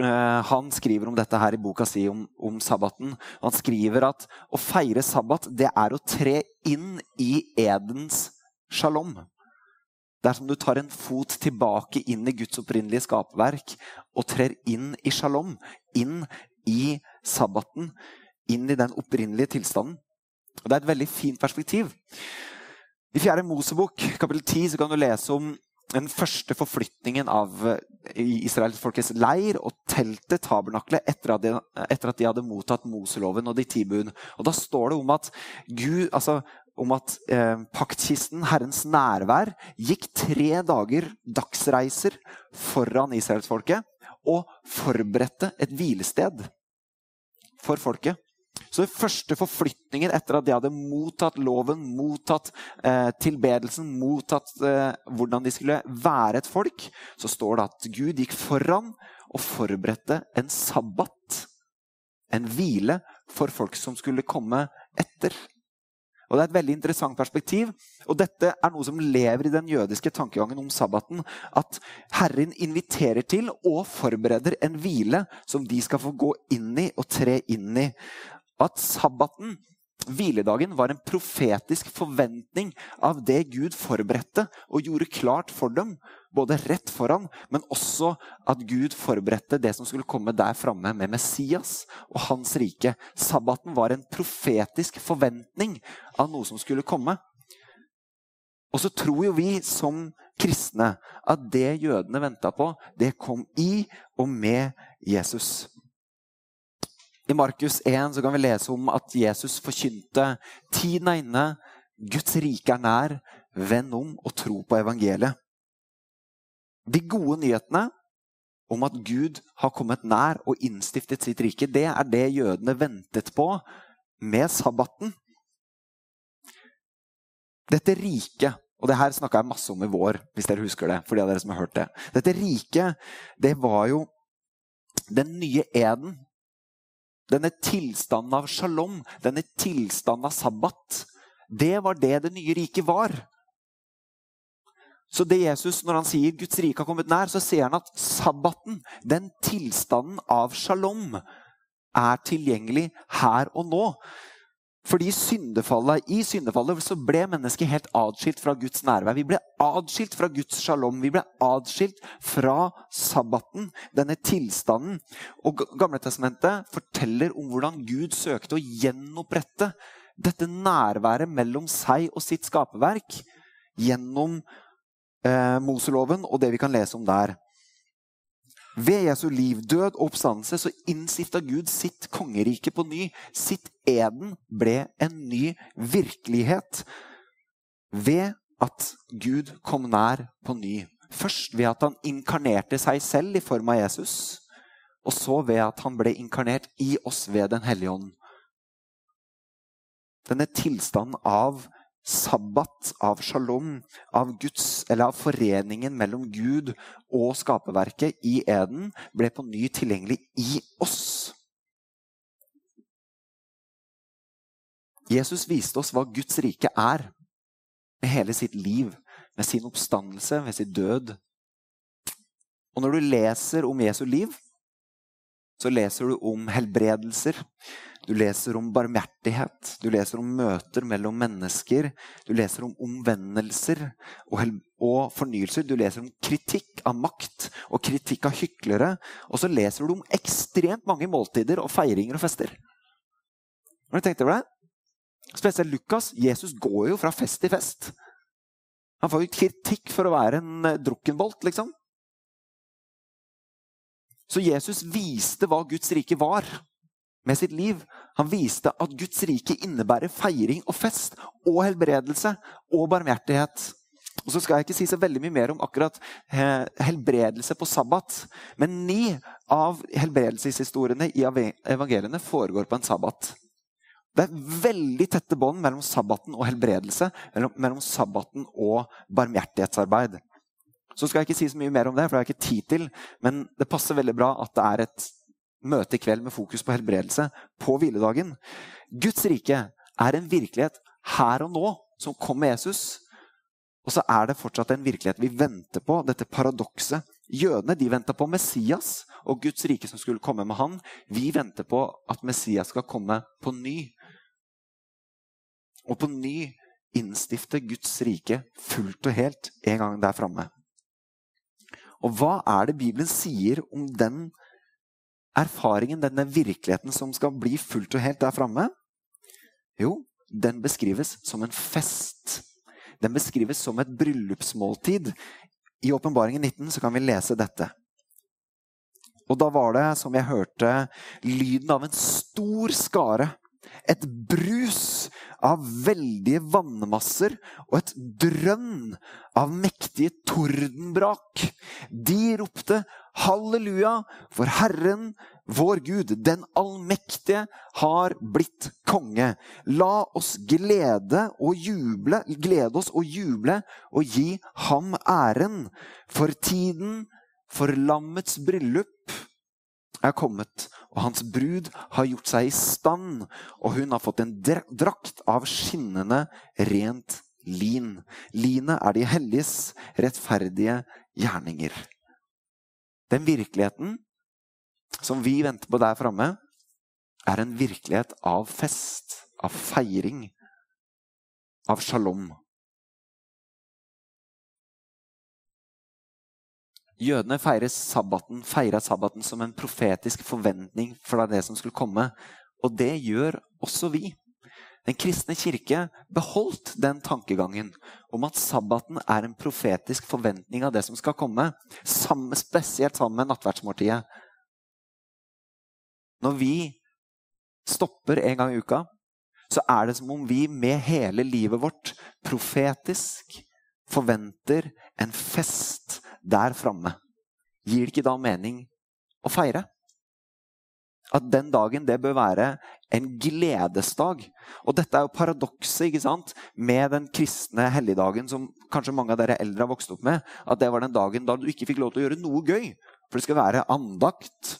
han 0.00 0.70
skriver 0.74 1.08
om 1.08 1.16
dette 1.16 1.38
her 1.38 1.56
i 1.56 1.60
boka 1.60 1.86
si 1.88 2.06
om, 2.10 2.24
om, 2.38 2.58
sabbaten. 2.62 3.14
Han 3.42 3.54
skriver 3.54 4.08
at 4.10 4.26
å 4.50 4.60
feire 4.60 5.02
sabbat 5.04 5.48
det 5.50 5.70
er 5.70 5.94
å 5.94 6.00
tre 6.00 6.40
inn 6.66 6.98
i 7.20 7.44
Edens 7.60 8.30
shalom. 8.72 9.14
Det 10.24 10.30
er 10.30 10.38
som 10.38 10.48
du 10.48 10.54
tar 10.56 10.80
en 10.80 10.88
fot 10.88 11.36
tilbake 11.36 12.00
inn 12.08 12.24
i 12.28 12.32
Guds 12.32 12.58
opprinnelige 12.62 13.04
skapverk 13.04 13.74
og 14.16 14.24
trer 14.30 14.54
inn 14.64 14.94
i 15.04 15.12
shalom. 15.12 15.52
Inn 15.94 16.22
i 16.64 16.96
sabbaten. 17.20 17.90
Inn 18.48 18.64
i 18.72 18.78
den 18.78 18.94
opprinnelige 18.96 19.58
tilstanden. 19.58 19.98
Og 20.62 20.70
Det 20.70 20.72
er 20.72 20.80
et 20.80 20.92
veldig 20.94 21.08
fint 21.10 21.40
perspektiv. 21.40 21.92
I 23.14 23.20
4. 23.20 23.44
Mosebok 23.46 24.00
kapittel 24.18 24.42
10 24.42 24.72
så 24.72 24.78
kan 24.80 24.90
du 24.90 24.96
lese 24.96 25.32
om 25.32 25.52
den 25.92 26.08
første 26.10 26.56
forflytningen 26.56 27.28
av 27.30 27.60
eh, 27.68 27.78
israelsfolkets 28.48 29.12
leir 29.18 29.58
og 29.60 29.74
teltet, 29.90 30.42
tabernaklet, 30.46 31.04
etter, 31.08 31.36
etter, 31.84 32.10
at 32.10 32.20
de 32.20 32.28
hadde 32.28 32.44
mottatt 32.46 32.86
Moseloven 32.88 33.50
og 33.50 33.56
de 33.58 33.66
ti 33.68 33.84
bud. 33.88 34.10
Da 34.44 34.54
står 34.54 34.92
det 34.92 35.00
om 35.02 35.14
at, 35.14 35.30
Gud, 35.68 36.08
altså, 36.10 36.40
om 36.80 36.94
at 36.96 37.16
eh, 37.30 37.60
paktkisten, 37.76 38.46
Herrens 38.50 38.82
nærvær, 38.88 39.52
gikk 39.76 40.08
tre 40.16 40.64
dager 40.66 41.10
dagsreiser 41.24 42.18
foran 42.50 43.14
israelsfolket 43.14 43.84
og 44.30 44.48
forberedte 44.66 45.52
et 45.60 45.72
hvilested 45.76 46.46
for 47.64 47.80
folket. 47.80 48.23
Så 48.74 48.82
den 48.82 48.90
første 48.90 49.36
forflytningen 49.38 50.10
etter 50.16 50.40
at 50.40 50.46
de 50.48 50.54
hadde 50.56 50.72
mottatt 50.74 51.36
loven, 51.38 51.84
mottatt 51.94 52.50
eh, 52.82 53.12
tilbedelsen, 53.22 53.86
mottatt 54.00 54.50
eh, 54.66 54.90
hvordan 55.14 55.46
de 55.46 55.52
skulle 55.54 55.78
være 55.86 56.42
et 56.42 56.50
folk, 56.50 56.88
så 57.14 57.30
står 57.30 57.60
det 57.60 57.68
at 57.68 57.88
Gud 57.94 58.24
gikk 58.24 58.34
foran 58.34 58.90
og 59.30 59.42
forberedte 59.42 60.24
en 60.34 60.50
sabbat. 60.50 61.44
En 62.34 62.50
hvile 62.50 62.98
for 63.30 63.52
folk 63.54 63.78
som 63.78 63.94
skulle 63.94 64.26
komme 64.26 64.64
etter. 64.98 65.36
Og 66.26 66.38
Det 66.40 66.42
er 66.42 66.48
et 66.48 66.56
veldig 66.56 66.74
interessant 66.74 67.14
perspektiv. 67.14 67.70
Og 68.10 68.18
dette 68.18 68.50
er 68.50 68.70
noe 68.74 68.82
som 68.82 68.98
lever 68.98 69.46
i 69.46 69.54
den 69.54 69.68
jødiske 69.70 70.10
tankegangen 70.10 70.58
om 70.58 70.70
sabbaten. 70.72 71.20
At 71.54 71.78
Herren 72.16 72.50
inviterer 72.58 73.22
til 73.22 73.52
og 73.52 73.84
forbereder 73.86 74.56
en 74.64 74.80
hvile 74.82 75.22
som 75.46 75.62
de 75.62 75.78
skal 75.84 76.02
få 76.02 76.10
gå 76.18 76.32
inn 76.56 76.72
i 76.80 76.88
og 76.96 77.06
tre 77.06 77.38
inn 77.54 77.84
i 77.84 77.92
at 78.60 78.78
sabbaten, 78.80 79.56
hviledagen, 80.04 80.74
var 80.76 80.92
en 80.92 81.00
profetisk 81.06 81.88
forventning 81.94 82.72
av 83.02 83.22
det 83.24 83.40
Gud 83.54 83.74
forberedte 83.76 84.46
og 84.68 84.84
gjorde 84.84 85.08
klart 85.10 85.52
for 85.54 85.72
dem. 85.72 85.94
Både 86.34 86.58
rett 86.66 86.90
foran, 86.90 87.28
men 87.48 87.62
også 87.72 88.12
at 88.50 88.64
Gud 88.66 88.94
forberedte 88.98 89.60
det 89.62 89.72
som 89.76 89.86
skulle 89.86 90.06
komme 90.06 90.34
der 90.34 90.56
framme 90.58 90.90
med 90.98 91.12
Messias 91.12 91.84
og 92.10 92.24
hans 92.28 92.56
rike. 92.60 92.96
Sabbaten 93.14 93.76
var 93.76 93.94
en 93.94 94.02
profetisk 94.12 94.98
forventning 95.02 95.78
av 96.18 96.28
noe 96.32 96.46
som 96.48 96.60
skulle 96.60 96.82
komme. 96.82 97.16
Og 98.74 98.82
så 98.82 98.90
tror 98.90 99.22
jo 99.28 99.36
vi 99.36 99.60
som 99.62 100.08
kristne 100.40 100.96
at 101.30 101.44
det 101.54 101.76
jødene 101.84 102.20
venta 102.20 102.50
på, 102.50 102.72
det 102.98 103.14
kom 103.18 103.44
i 103.56 103.86
og 104.18 104.28
med 104.28 104.74
Jesus. 105.06 105.68
I 107.24 107.32
Markus 107.32 107.80
1 107.86 108.20
kan 108.20 108.32
vi 108.32 108.38
lese 108.42 108.72
om 108.72 108.90
at 108.92 109.14
Jesus 109.16 109.56
forkynte 109.64 110.34
tiden 110.72 111.08
er 111.08 111.22
inne, 111.22 111.44
Guds 111.96 112.36
rike 112.36 112.74
er 112.74 112.82
nær, 112.82 113.14
vend 113.56 113.94
om 113.96 114.10
og 114.20 114.34
tro 114.36 114.58
på 114.68 114.76
evangeliet. 114.76 115.32
De 116.84 117.00
gode 117.00 117.38
nyhetene 117.40 117.86
om 118.68 118.84
at 118.84 118.98
Gud 119.06 119.40
har 119.62 119.72
kommet 119.72 120.04
nær 120.04 120.42
og 120.44 120.60
innstiftet 120.60 121.24
sitt 121.24 121.40
rike, 121.40 121.64
det 121.64 121.86
er 121.88 122.04
det 122.04 122.26
jødene 122.34 122.76
ventet 122.76 123.32
på 123.32 123.54
med 124.20 124.50
sabbaten. 124.52 125.14
Dette 127.72 127.96
riket, 127.96 128.60
og 128.82 128.90
det 128.90 128.98
her 129.00 129.16
snakka 129.16 129.40
jeg 129.40 129.48
masse 129.48 129.72
om 129.72 129.80
i 129.80 129.88
vår, 129.88 130.20
hvis 130.36 130.50
dere 130.50 130.66
husker 130.66 130.92
det. 130.92 131.00
for 131.08 131.16
de 131.16 131.24
av 131.24 131.32
dere 131.32 131.40
som 131.40 131.54
har 131.54 131.62
hørt 131.64 131.74
det. 131.74 131.88
Dette 132.12 132.36
riket, 132.36 133.00
det 133.40 133.56
var 133.56 133.86
jo 133.88 134.04
den 135.08 135.38
nye 135.40 135.64
eden 135.72 136.18
denne 137.30 137.50
tilstanden 137.62 138.34
av 138.36 138.48
shalom, 138.50 139.00
denne 139.24 139.44
tilstanden 139.60 140.28
av 140.28 140.34
sabbat, 140.34 141.04
det 141.48 141.78
var 141.84 141.96
det 142.00 142.18
det 142.24 142.32
nye 142.34 142.54
riket 142.56 142.84
var. 142.86 143.14
Så 145.14 145.24
det 145.24 145.44
Jesus, 145.44 145.84
Når 145.84 145.94
han 145.94 146.06
sier 146.08 146.34
Guds 146.34 146.58
rike 146.58 146.82
har 146.82 146.88
kommet 146.88 147.08
nær, 147.08 147.30
så 147.30 147.38
ser 147.40 147.68
han 147.68 147.76
at 147.78 147.90
sabbaten, 147.94 148.80
den 149.04 149.30
tilstanden 149.42 150.18
av 150.28 150.56
shalom, 150.58 151.20
er 151.94 152.22
tilgjengelig 152.26 152.88
her 153.20 153.50
og 153.54 153.68
nå. 153.70 153.84
Fordi 154.84 155.08
syndefallet, 155.16 156.04
I 156.12 156.20
syndefallet 156.26 156.82
så 156.84 156.96
ble 156.98 157.22
mennesket 157.32 157.70
helt 157.70 157.86
adskilt 157.96 158.40
fra 158.42 158.52
Guds 158.58 158.82
nærvær. 158.84 159.16
Vi 159.16 159.24
ble 159.30 159.38
adskilt 159.62 160.12
fra 160.16 160.28
Guds 160.28 160.60
shalom. 160.60 160.98
Vi 161.00 161.12
ble 161.14 161.22
adskilt 161.42 162.02
fra 162.20 162.68
sabbaten, 162.92 163.70
denne 163.96 164.16
tilstanden. 164.20 164.98
Og 165.40 165.64
Gamletestamentet 165.80 166.68
forteller 166.74 167.32
om 167.32 167.48
hvordan 167.52 167.80
Gud 167.88 168.12
søkte 168.16 168.58
å 168.58 168.60
gjenopprette 168.60 169.72
dette 170.20 170.46
nærværet 170.46 171.32
mellom 171.32 171.64
seg 171.70 172.10
og 172.12 172.22
sitt 172.22 172.44
skaperverk 172.46 173.22
gjennom 173.80 174.36
eh, 175.24 175.58
Moseloven 175.64 176.28
og 176.28 176.38
det 176.44 176.52
vi 176.54 176.60
kan 176.60 176.72
lese 176.74 176.98
om 176.98 177.08
der. 177.08 177.34
Ved 178.76 179.04
Jesu 179.06 179.28
liv, 179.30 179.60
død 179.62 179.94
og 179.94 180.08
oppstandelse 180.08 180.58
så 180.58 180.70
innstifta 180.90 181.38
Gud 181.38 181.70
sitt 181.70 182.08
kongerike 182.10 182.72
på 182.74 182.82
ny. 182.82 183.06
Sitt 183.32 183.70
eden 183.86 184.34
ble 184.50 184.88
en 185.02 185.14
ny 185.30 185.52
virkelighet. 185.76 186.82
Ved 187.94 188.34
at 188.60 188.88
Gud 189.12 189.54
kom 189.62 189.86
nær 189.90 190.26
på 190.44 190.56
ny. 190.58 190.82
Først 191.10 191.54
ved 191.54 191.70
at 191.70 191.86
han 191.86 191.94
inkarnerte 192.02 192.78
seg 192.80 193.02
selv 193.02 193.38
i 193.38 193.44
form 193.44 193.70
av 193.70 193.78
Jesus, 193.84 194.40
og 195.06 195.14
så 195.14 195.38
ved 195.46 195.62
at 195.62 195.80
han 195.84 195.98
ble 195.98 196.14
inkarnert 196.18 196.66
i 196.82 196.96
oss 197.06 197.28
ved 197.30 197.52
Den 197.54 197.62
hellige 197.62 197.92
ånd. 197.92 198.10
Denne 200.28 200.46
tilstanden 200.48 201.20
av 201.22 201.68
sabbat, 202.04 202.92
av 203.00 203.20
shalom, 203.24 203.78
av 204.12 204.34
Guds, 204.38 204.84
eller 204.90 205.08
av 205.08 205.16
foreningen 205.16 205.96
mellom 205.96 206.26
Gud 206.32 206.74
og 207.08 207.32
skaperverket 207.40 208.20
i 208.22 208.42
Eden, 208.44 208.90
ble 209.16 209.30
på 209.32 209.44
ny 209.46 209.66
tilgjengelig 209.72 210.20
i 210.36 210.60
oss. 210.84 211.32
Jesus 215.08 215.46
viste 215.48 215.80
oss 215.80 215.92
hva 215.92 216.04
Guds 216.04 216.38
rike 216.44 216.70
er, 216.76 217.08
med 218.02 218.12
hele 218.12 218.36
sitt 218.36 218.54
liv, 218.56 218.92
med 219.36 219.48
sin 219.48 219.64
oppstandelse, 219.64 220.42
med 220.44 220.56
sin 220.56 220.72
død. 220.72 221.14
Og 222.74 222.84
når 222.84 222.96
du 222.96 223.06
leser 223.08 223.68
om 223.68 223.80
Jesu 223.80 224.04
liv, 224.04 224.32
så 225.64 225.72
leser 225.72 226.12
du 226.12 226.18
om 226.20 226.48
helbredelser. 226.52 227.38
Du 228.04 228.12
leser 228.12 228.56
om 228.58 228.66
barmhjertighet. 228.72 229.78
Du 229.80 229.88
leser 229.92 230.20
om 230.20 230.28
møter 230.36 230.84
mellom 230.84 231.16
mennesker. 231.16 231.88
Du 232.28 232.34
leser 232.36 232.66
om 232.66 232.74
omvendelser 232.84 233.80
og, 234.28 234.58
og 234.76 235.14
fornyelser. 235.16 235.64
Du 235.64 235.72
leser 235.80 236.02
om 236.02 236.10
kritikk 236.24 236.82
av 236.84 236.98
makt 237.00 237.48
og 237.70 237.80
kritikk 237.86 238.28
av 238.28 238.36
hyklere. 238.36 238.90
Og 239.32 239.40
så 239.40 239.48
leser 239.48 239.88
du 239.88 239.96
om 239.96 240.04
ekstremt 240.12 240.84
mange 240.90 241.08
måltider 241.08 241.62
og 241.62 241.72
feiringer 241.72 242.18
og 242.18 242.24
fester. 242.26 242.52
Har 243.88 244.02
du 244.02 244.04
tenkt 244.04 244.20
over 244.26 244.36
det? 244.36 244.50
Spesielt 245.32 245.72
Lukas. 245.72 246.12
Jesus 246.12 246.52
går 246.60 246.92
jo 246.92 247.00
fra 247.00 247.14
fest 247.14 247.40
til 247.40 247.54
fest. 247.56 247.88
Han 249.00 249.12
får 249.12 249.24
jo 249.24 249.32
kritikk 249.32 249.88
for 249.92 250.08
å 250.08 250.12
være 250.12 250.44
en 250.44 250.68
drukkenbolt, 250.84 251.40
liksom. 251.48 251.72
Så 254.34 254.42
Jesus 254.42 254.82
viste 254.82 255.46
hva 255.46 255.60
Guds 255.70 255.92
rike 255.94 256.16
var 256.18 256.42
med 257.24 257.38
sitt 257.38 257.52
liv. 257.54 257.84
Han 258.18 258.26
viste 258.26 258.72
at 258.72 258.96
Guds 258.98 259.22
rike 259.30 259.54
innebærer 259.62 260.10
feiring 260.10 260.64
og 260.66 260.74
fest 260.74 261.14
og 261.46 261.62
helbredelse 261.62 262.34
og 262.74 262.88
barmhjertighet. 262.90 263.68
Og 264.24 264.32
så 264.34 264.40
skal 264.42 264.58
jeg 264.58 264.66
ikke 264.66 264.76
si 264.80 264.88
så 264.90 264.98
veldig 264.98 265.22
mye 265.22 265.34
mer 265.36 265.52
om 265.54 265.62
akkurat 265.62 266.00
helbredelse 266.30 267.54
på 267.58 267.68
sabbat. 267.68 268.24
Men 268.58 268.82
ni 268.88 269.14
av 269.52 269.82
helbredelseshistoriene 269.94 271.12
i 271.14 271.26
evangeliene 271.26 272.22
foregår 272.22 272.66
på 272.66 272.78
en 272.80 272.86
sabbat. 272.90 273.34
Det 274.14 274.26
er 274.26 274.44
veldig 274.66 275.08
tette 275.10 275.38
bånd 275.38 275.62
mellom 275.62 275.82
sabbaten 275.82 276.34
og 276.34 276.46
helbredelse. 276.46 277.10
Mellom 277.54 277.82
sabbaten 277.82 278.46
og 278.54 278.90
barmhjertighetsarbeid. 279.14 280.18
Så 280.94 281.08
skal 281.08 281.20
jeg 281.20 281.30
ikke 281.30 281.38
si 281.42 281.50
så 281.50 281.60
mye 281.60 281.72
mer 281.74 281.90
om 281.90 281.96
det, 281.96 282.06
for 282.08 282.16
det 282.16 282.20
har 282.20 282.26
jeg 282.26 282.34
ikke 282.34 282.48
tid 282.48 282.70
til. 282.74 282.88
Men 283.24 283.44
det 283.58 283.68
passer 283.70 283.98
veldig 283.98 284.16
bra 284.16 284.32
at 284.44 284.54
det 284.56 284.64
er 284.64 284.84
et 284.86 285.08
møte 285.64 285.96
i 285.96 286.02
kveld 286.02 286.24
med 286.24 286.34
fokus 286.34 286.62
på 286.64 286.74
helbredelse 286.74 287.28
på 287.60 287.78
hviledagen. 287.80 288.34
Guds 288.90 289.24
rike 289.30 289.64
er 290.00 290.18
en 290.18 290.28
virkelighet 290.30 290.78
her 291.16 291.44
og 291.46 291.54
nå 291.54 291.72
som 292.00 292.16
kom 292.18 292.40
med 292.42 292.54
Jesus. 292.54 293.00
Og 293.84 293.92
så 293.92 294.04
er 294.08 294.30
det 294.30 294.38
fortsatt 294.40 294.72
en 294.72 294.84
virkelighet 294.84 295.20
vi 295.20 295.28
venter 295.28 295.82
på, 295.84 296.00
dette 296.06 296.24
paradokset. 296.24 297.04
Jødene 297.28 297.76
de 297.76 297.88
venta 297.90 298.14
på 298.16 298.28
Messias 298.28 299.04
og 299.24 299.42
Guds 299.44 299.64
rike 299.68 299.88
som 299.88 300.00
skulle 300.00 300.22
komme 300.24 300.44
med 300.44 300.56
han. 300.56 300.78
Vi 301.08 301.30
venter 301.34 301.66
på 301.68 301.86
at 302.08 302.24
Messias 302.24 302.72
skal 302.72 302.86
komme 302.88 303.20
på 303.42 303.52
ny 303.52 303.78
og 305.84 305.98
på 306.00 306.08
ny 306.08 306.54
innstifte 306.96 307.60
Guds 307.60 307.98
rike 308.06 308.40
fullt 308.60 309.08
og 309.08 309.16
helt 309.16 309.50
en 309.66 309.80
gang 309.82 309.98
der 310.00 310.16
framme. 310.16 310.48
Og 312.04 312.12
hva 312.18 312.38
er 312.58 312.68
det 312.68 312.78
Bibelen 312.80 313.08
sier 313.08 313.62
om 313.72 313.86
den 313.88 314.26
erfaringen, 315.34 316.02
denne 316.02 316.26
virkeligheten 316.28 316.92
som 316.94 317.14
skal 317.16 317.32
bli 317.40 317.56
fullt 317.58 317.96
og 317.96 318.04
helt 318.04 318.20
der 318.20 318.34
framme? 318.34 318.68
Jo, 319.80 320.02
den 320.28 320.60
beskrives 320.62 321.16
som 321.24 321.42
en 321.42 321.54
fest. 321.54 322.42
Den 323.02 323.14
beskrives 323.16 323.58
som 323.58 323.80
et 323.80 323.90
bryllupsmåltid. 323.98 325.14
I 325.84 325.92
Åpenbaringen 325.92 326.44
19 326.44 326.76
så 326.76 326.84
kan 326.84 326.94
vi 326.94 327.02
lese 327.02 327.36
dette. 327.38 327.70
Og 329.24 329.38
da 329.40 329.48
var 329.48 329.72
det, 329.72 329.86
som 329.96 330.14
jeg 330.14 330.28
hørte, 330.28 330.70
lyden 331.24 331.72
av 331.72 331.86
en 331.86 331.96
stor 331.96 332.72
skare 332.76 333.30
et 333.90 334.04
brus 334.28 335.10
av 335.44 335.60
veldige 335.84 336.40
vannmasser 336.54 337.36
og 337.68 337.78
et 337.82 337.92
drønn 338.24 338.94
av 339.36 339.52
mektige 339.52 340.14
tordenbrak. 340.28 341.44
De 341.90 342.36
ropte 342.40 342.80
halleluja, 343.24 343.98
for 344.32 344.50
Herren, 344.58 345.12
vår 345.44 345.82
Gud, 345.84 346.14
den 346.24 346.44
allmektige, 346.56 347.44
har 347.80 348.16
blitt 348.20 348.70
konge. 348.88 349.34
La 349.66 350.06
oss 350.16 350.34
glede 350.48 351.28
og 351.38 351.58
juble, 351.60 352.22
glede 352.40 352.80
oss 352.80 352.90
og 352.94 353.04
juble 353.04 353.60
og 353.92 354.16
gi 354.16 354.38
ham 354.68 354.96
æren. 355.04 355.66
For 356.08 356.32
tiden 356.32 357.04
for 357.52 357.70
lammets 357.76 358.40
bryllup 358.42 359.12
er 360.04 360.12
kommet, 360.16 360.68
og 360.94 361.02
hans 361.08 361.24
brud 361.26 361.70
har 361.96 362.08
gjort 362.08 362.30
seg 362.30 362.48
i 362.48 362.54
stand, 362.54 363.24
og 363.60 363.76
hun 363.76 363.94
har 363.94 364.02
fått 364.02 364.22
en 364.22 364.34
drakt 364.40 365.22
av 365.30 365.46
skinnende, 365.50 366.24
rent 366.70 367.18
lin. 367.44 367.98
Linet 368.32 368.78
er 368.78 368.96
de 368.96 369.04
helliges 369.08 369.74
rettferdige 369.98 370.80
gjerninger. 371.18 371.74
Den 373.10 373.26
virkeligheten 373.26 373.98
som 375.04 375.22
vi 375.22 375.42
venter 375.44 375.68
på 375.70 375.80
der 375.82 375.98
framme, 375.98 376.34
er 377.26 377.40
en 377.40 377.54
virkelighet 377.56 378.12
av 378.26 378.46
fest, 378.50 379.16
av 379.42 379.52
feiring, 379.52 380.28
av 381.68 381.80
shalom. 381.82 382.28
Jødene 387.00 387.38
feirer 387.42 387.68
sabbaten, 387.68 388.42
sabbaten 388.44 389.22
som 389.22 389.40
en 389.42 389.52
profetisk 389.52 390.22
forventning 390.22 390.94
for 391.02 391.26
det 391.26 391.42
som 391.44 391.56
skulle 391.56 391.74
komme. 391.74 392.10
Og 392.62 392.76
det 392.78 392.94
gjør 393.02 393.40
også 393.60 393.90
vi. 393.90 394.14
Den 394.84 394.94
kristne 394.94 395.34
kirke 395.34 395.88
beholdt 396.12 396.74
den 396.76 397.00
tankegangen 397.00 397.72
om 398.12 398.24
at 398.24 398.36
sabbaten 398.36 399.00
er 399.08 399.24
en 399.24 399.34
profetisk 399.34 400.04
forventning 400.06 400.64
av 400.64 400.72
det 400.72 400.84
som 400.84 400.96
skal 400.96 401.16
komme, 401.16 401.50
sammen, 401.82 402.36
spesielt 402.36 402.96
sammen 402.96 403.16
med 403.16 403.32
nattverdsmåltidet. 403.32 404.02
Når 406.22 406.36
vi 406.36 406.56
stopper 407.66 408.20
en 408.20 408.36
gang 408.36 408.52
i 408.52 408.60
uka, 408.60 408.84
så 409.52 409.64
er 409.68 409.88
det 409.88 409.96
som 409.96 410.10
om 410.12 410.28
vi 410.28 410.44
med 410.48 410.78
hele 410.84 411.24
livet 411.24 411.60
vårt 411.60 411.94
profetisk 412.24 413.40
forventer 413.90 414.70
en 415.00 415.12
fest 415.12 416.03
der 416.24 416.56
framme. 416.56 416.96
Gir 417.64 417.86
det 417.86 417.94
ikke 417.94 418.06
da 418.06 418.16
mening 418.20 418.64
å 419.24 419.32
feire? 419.32 419.64
At 421.14 421.26
den 421.30 421.50
dagen 421.52 421.84
det 421.86 422.00
bør 422.00 422.16
være 422.16 422.46
en 422.94 423.06
gledesdag. 423.20 424.24
Og 424.64 424.76
dette 424.76 424.96
er 424.96 425.04
jo 425.04 425.12
paradokset 425.14 426.34
med 426.56 426.90
den 426.90 427.06
kristne 427.12 427.68
helligdagen 427.70 428.28
som 428.28 428.48
kanskje 428.72 428.94
mange 428.96 429.12
av 429.12 429.20
dere 429.20 429.36
eldre 429.40 429.62
har 429.62 429.70
vokst 429.70 429.92
opp 429.94 430.02
med. 430.02 430.24
At 430.46 430.58
det 430.60 430.70
var 430.72 430.80
den 430.80 430.94
dagen 430.94 431.26
da 431.26 431.36
du 431.36 431.46
ikke 431.46 431.68
fikk 431.70 431.78
lov 431.82 431.92
til 431.92 432.02
å 432.02 432.06
gjøre 432.08 432.20
noe 432.20 432.42
gøy. 432.42 432.72
For 433.10 433.20
det 433.20 433.26
skal 433.28 433.38
være 433.38 433.66
andakt 433.70 434.56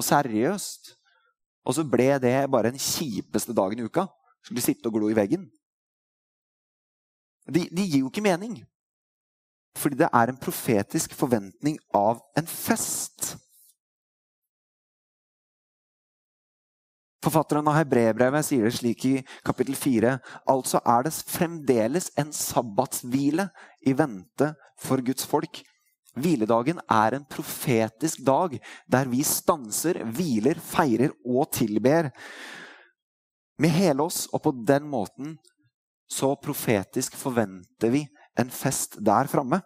og 0.00 0.06
seriøst. 0.08 0.94
Og 1.64 1.76
så 1.76 1.84
ble 1.88 2.10
det 2.20 2.36
bare 2.52 2.72
den 2.72 2.80
kjipeste 2.80 3.54
dagen 3.56 3.80
i 3.80 3.86
uka. 3.86 4.08
Skulle 4.44 4.64
sitte 4.64 4.90
og 4.90 4.98
glo 4.98 5.08
i 5.12 5.16
veggen. 5.16 5.46
De, 7.44 7.68
de 7.68 7.84
gir 7.84 8.02
jo 8.02 8.10
ikke 8.10 8.24
mening. 8.24 8.58
Fordi 9.78 9.98
det 9.98 10.10
er 10.12 10.30
en 10.30 10.40
profetisk 10.40 11.14
forventning 11.18 11.78
av 11.94 12.20
en 12.38 12.46
fest. 12.46 13.34
Forfatteren 17.24 17.68
av 17.70 17.78
Hebrebrevet 17.78 18.44
sier 18.44 18.66
det 18.68 18.74
slik 18.76 19.04
i 19.08 19.14
kapittel 19.46 19.76
4.: 19.78 20.16
Altså 20.50 20.80
er 20.84 21.06
det 21.06 21.14
fremdeles 21.24 22.10
en 22.20 22.32
sabbatshvile 22.36 23.48
i 23.86 23.94
vente 23.96 24.50
for 24.80 25.00
Guds 25.04 25.24
folk. 25.28 25.62
Hviledagen 26.14 26.78
er 26.90 27.16
en 27.16 27.24
profetisk 27.26 28.20
dag 28.26 28.58
der 28.86 29.08
vi 29.10 29.24
stanser, 29.26 30.04
hviler, 30.04 30.60
feirer 30.60 31.14
og 31.24 31.48
tilber. 31.56 32.12
Med 33.58 33.70
hele 33.70 34.04
oss, 34.04 34.26
og 34.32 34.42
på 34.44 34.52
den 34.66 34.86
måten 34.90 35.38
så 36.10 36.34
profetisk 36.36 37.16
forventer 37.16 37.90
vi 37.90 38.04
en 38.38 38.50
fest 38.50 38.98
der 39.04 39.30
framme. 39.30 39.60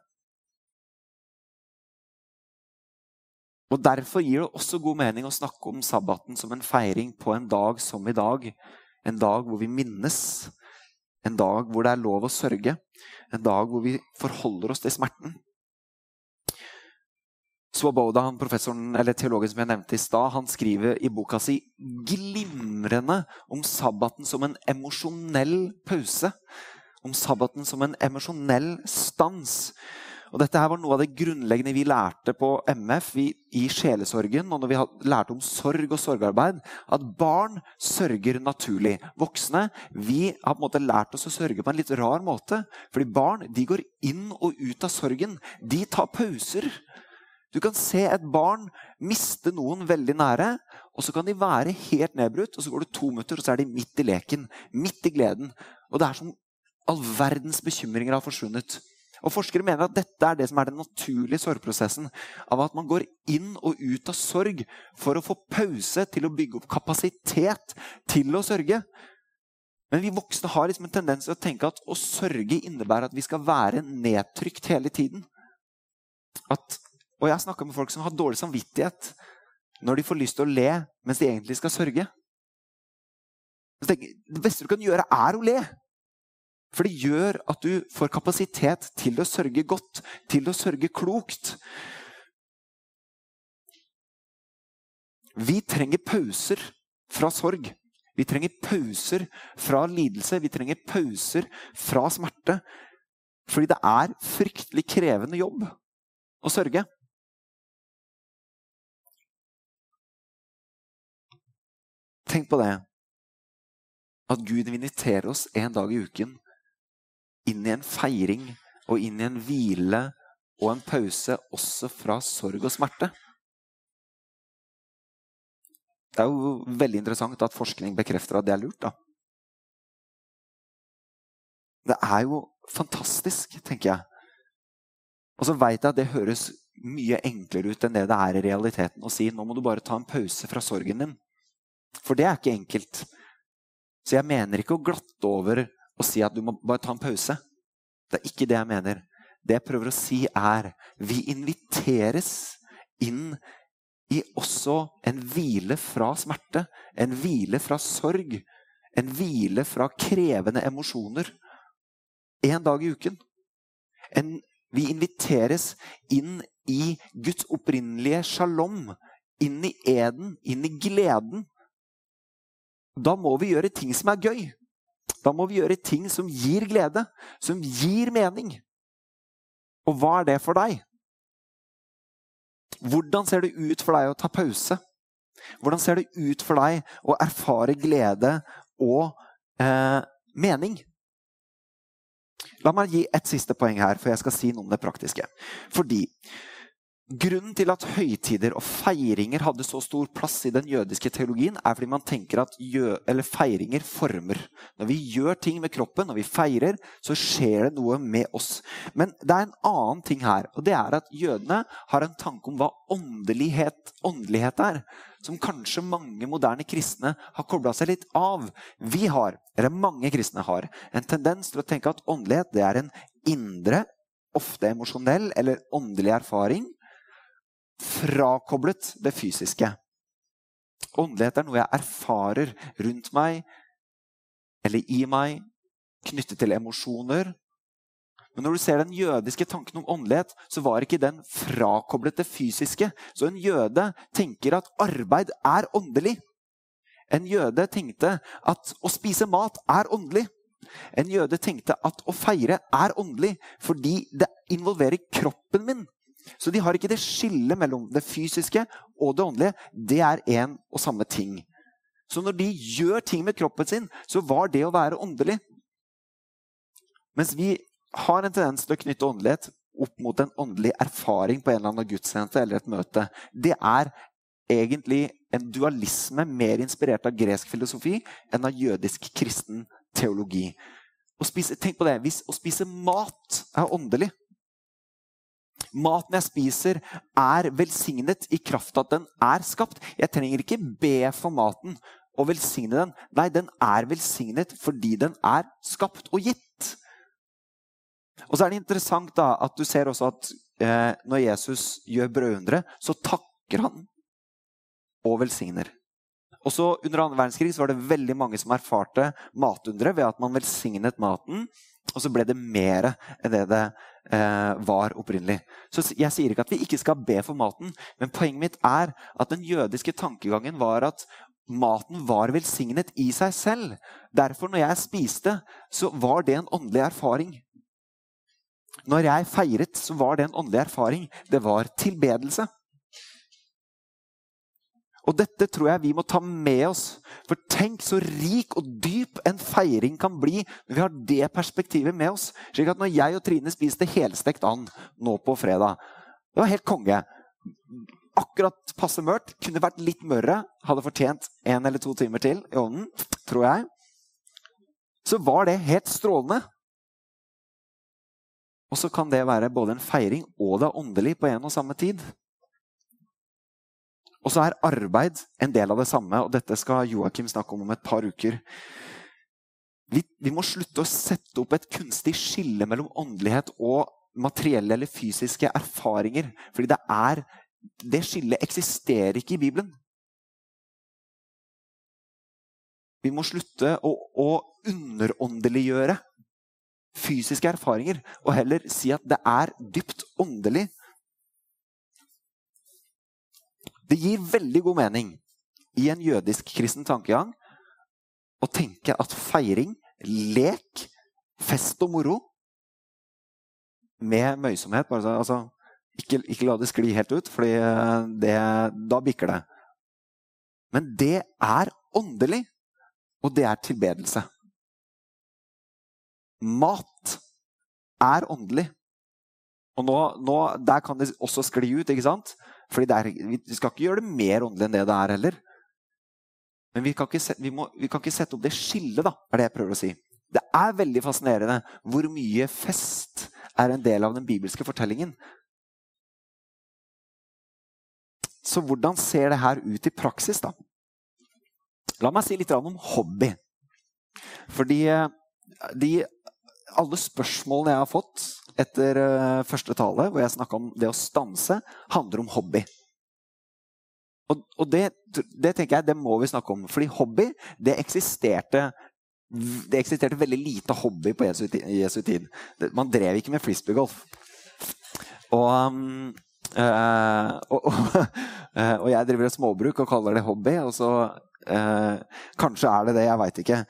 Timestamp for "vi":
9.61-9.69, 13.85-13.99, 31.73-31.87, 33.17-33.27, 34.69-35.09, 39.93-40.35, 70.05-70.13, 73.17-73.25, 95.39-95.61, 98.19-98.27, 100.43-100.51, 150.99-151.25, 164.73-164.89, 173.41-173.53, 175.49-175.59, 204.91-204.97, 206.19-206.27, 218.85-219.09, 267.37-267.57, 316.53-316.61, 335.87-335.95, 340.75-340.83, 369.89-370.03, 370.21-370.33, 383.03-383.11, 423.47-423.55, 426.87-426.93, 427.43-427.51, 427.75-427.89, 456.21-456.29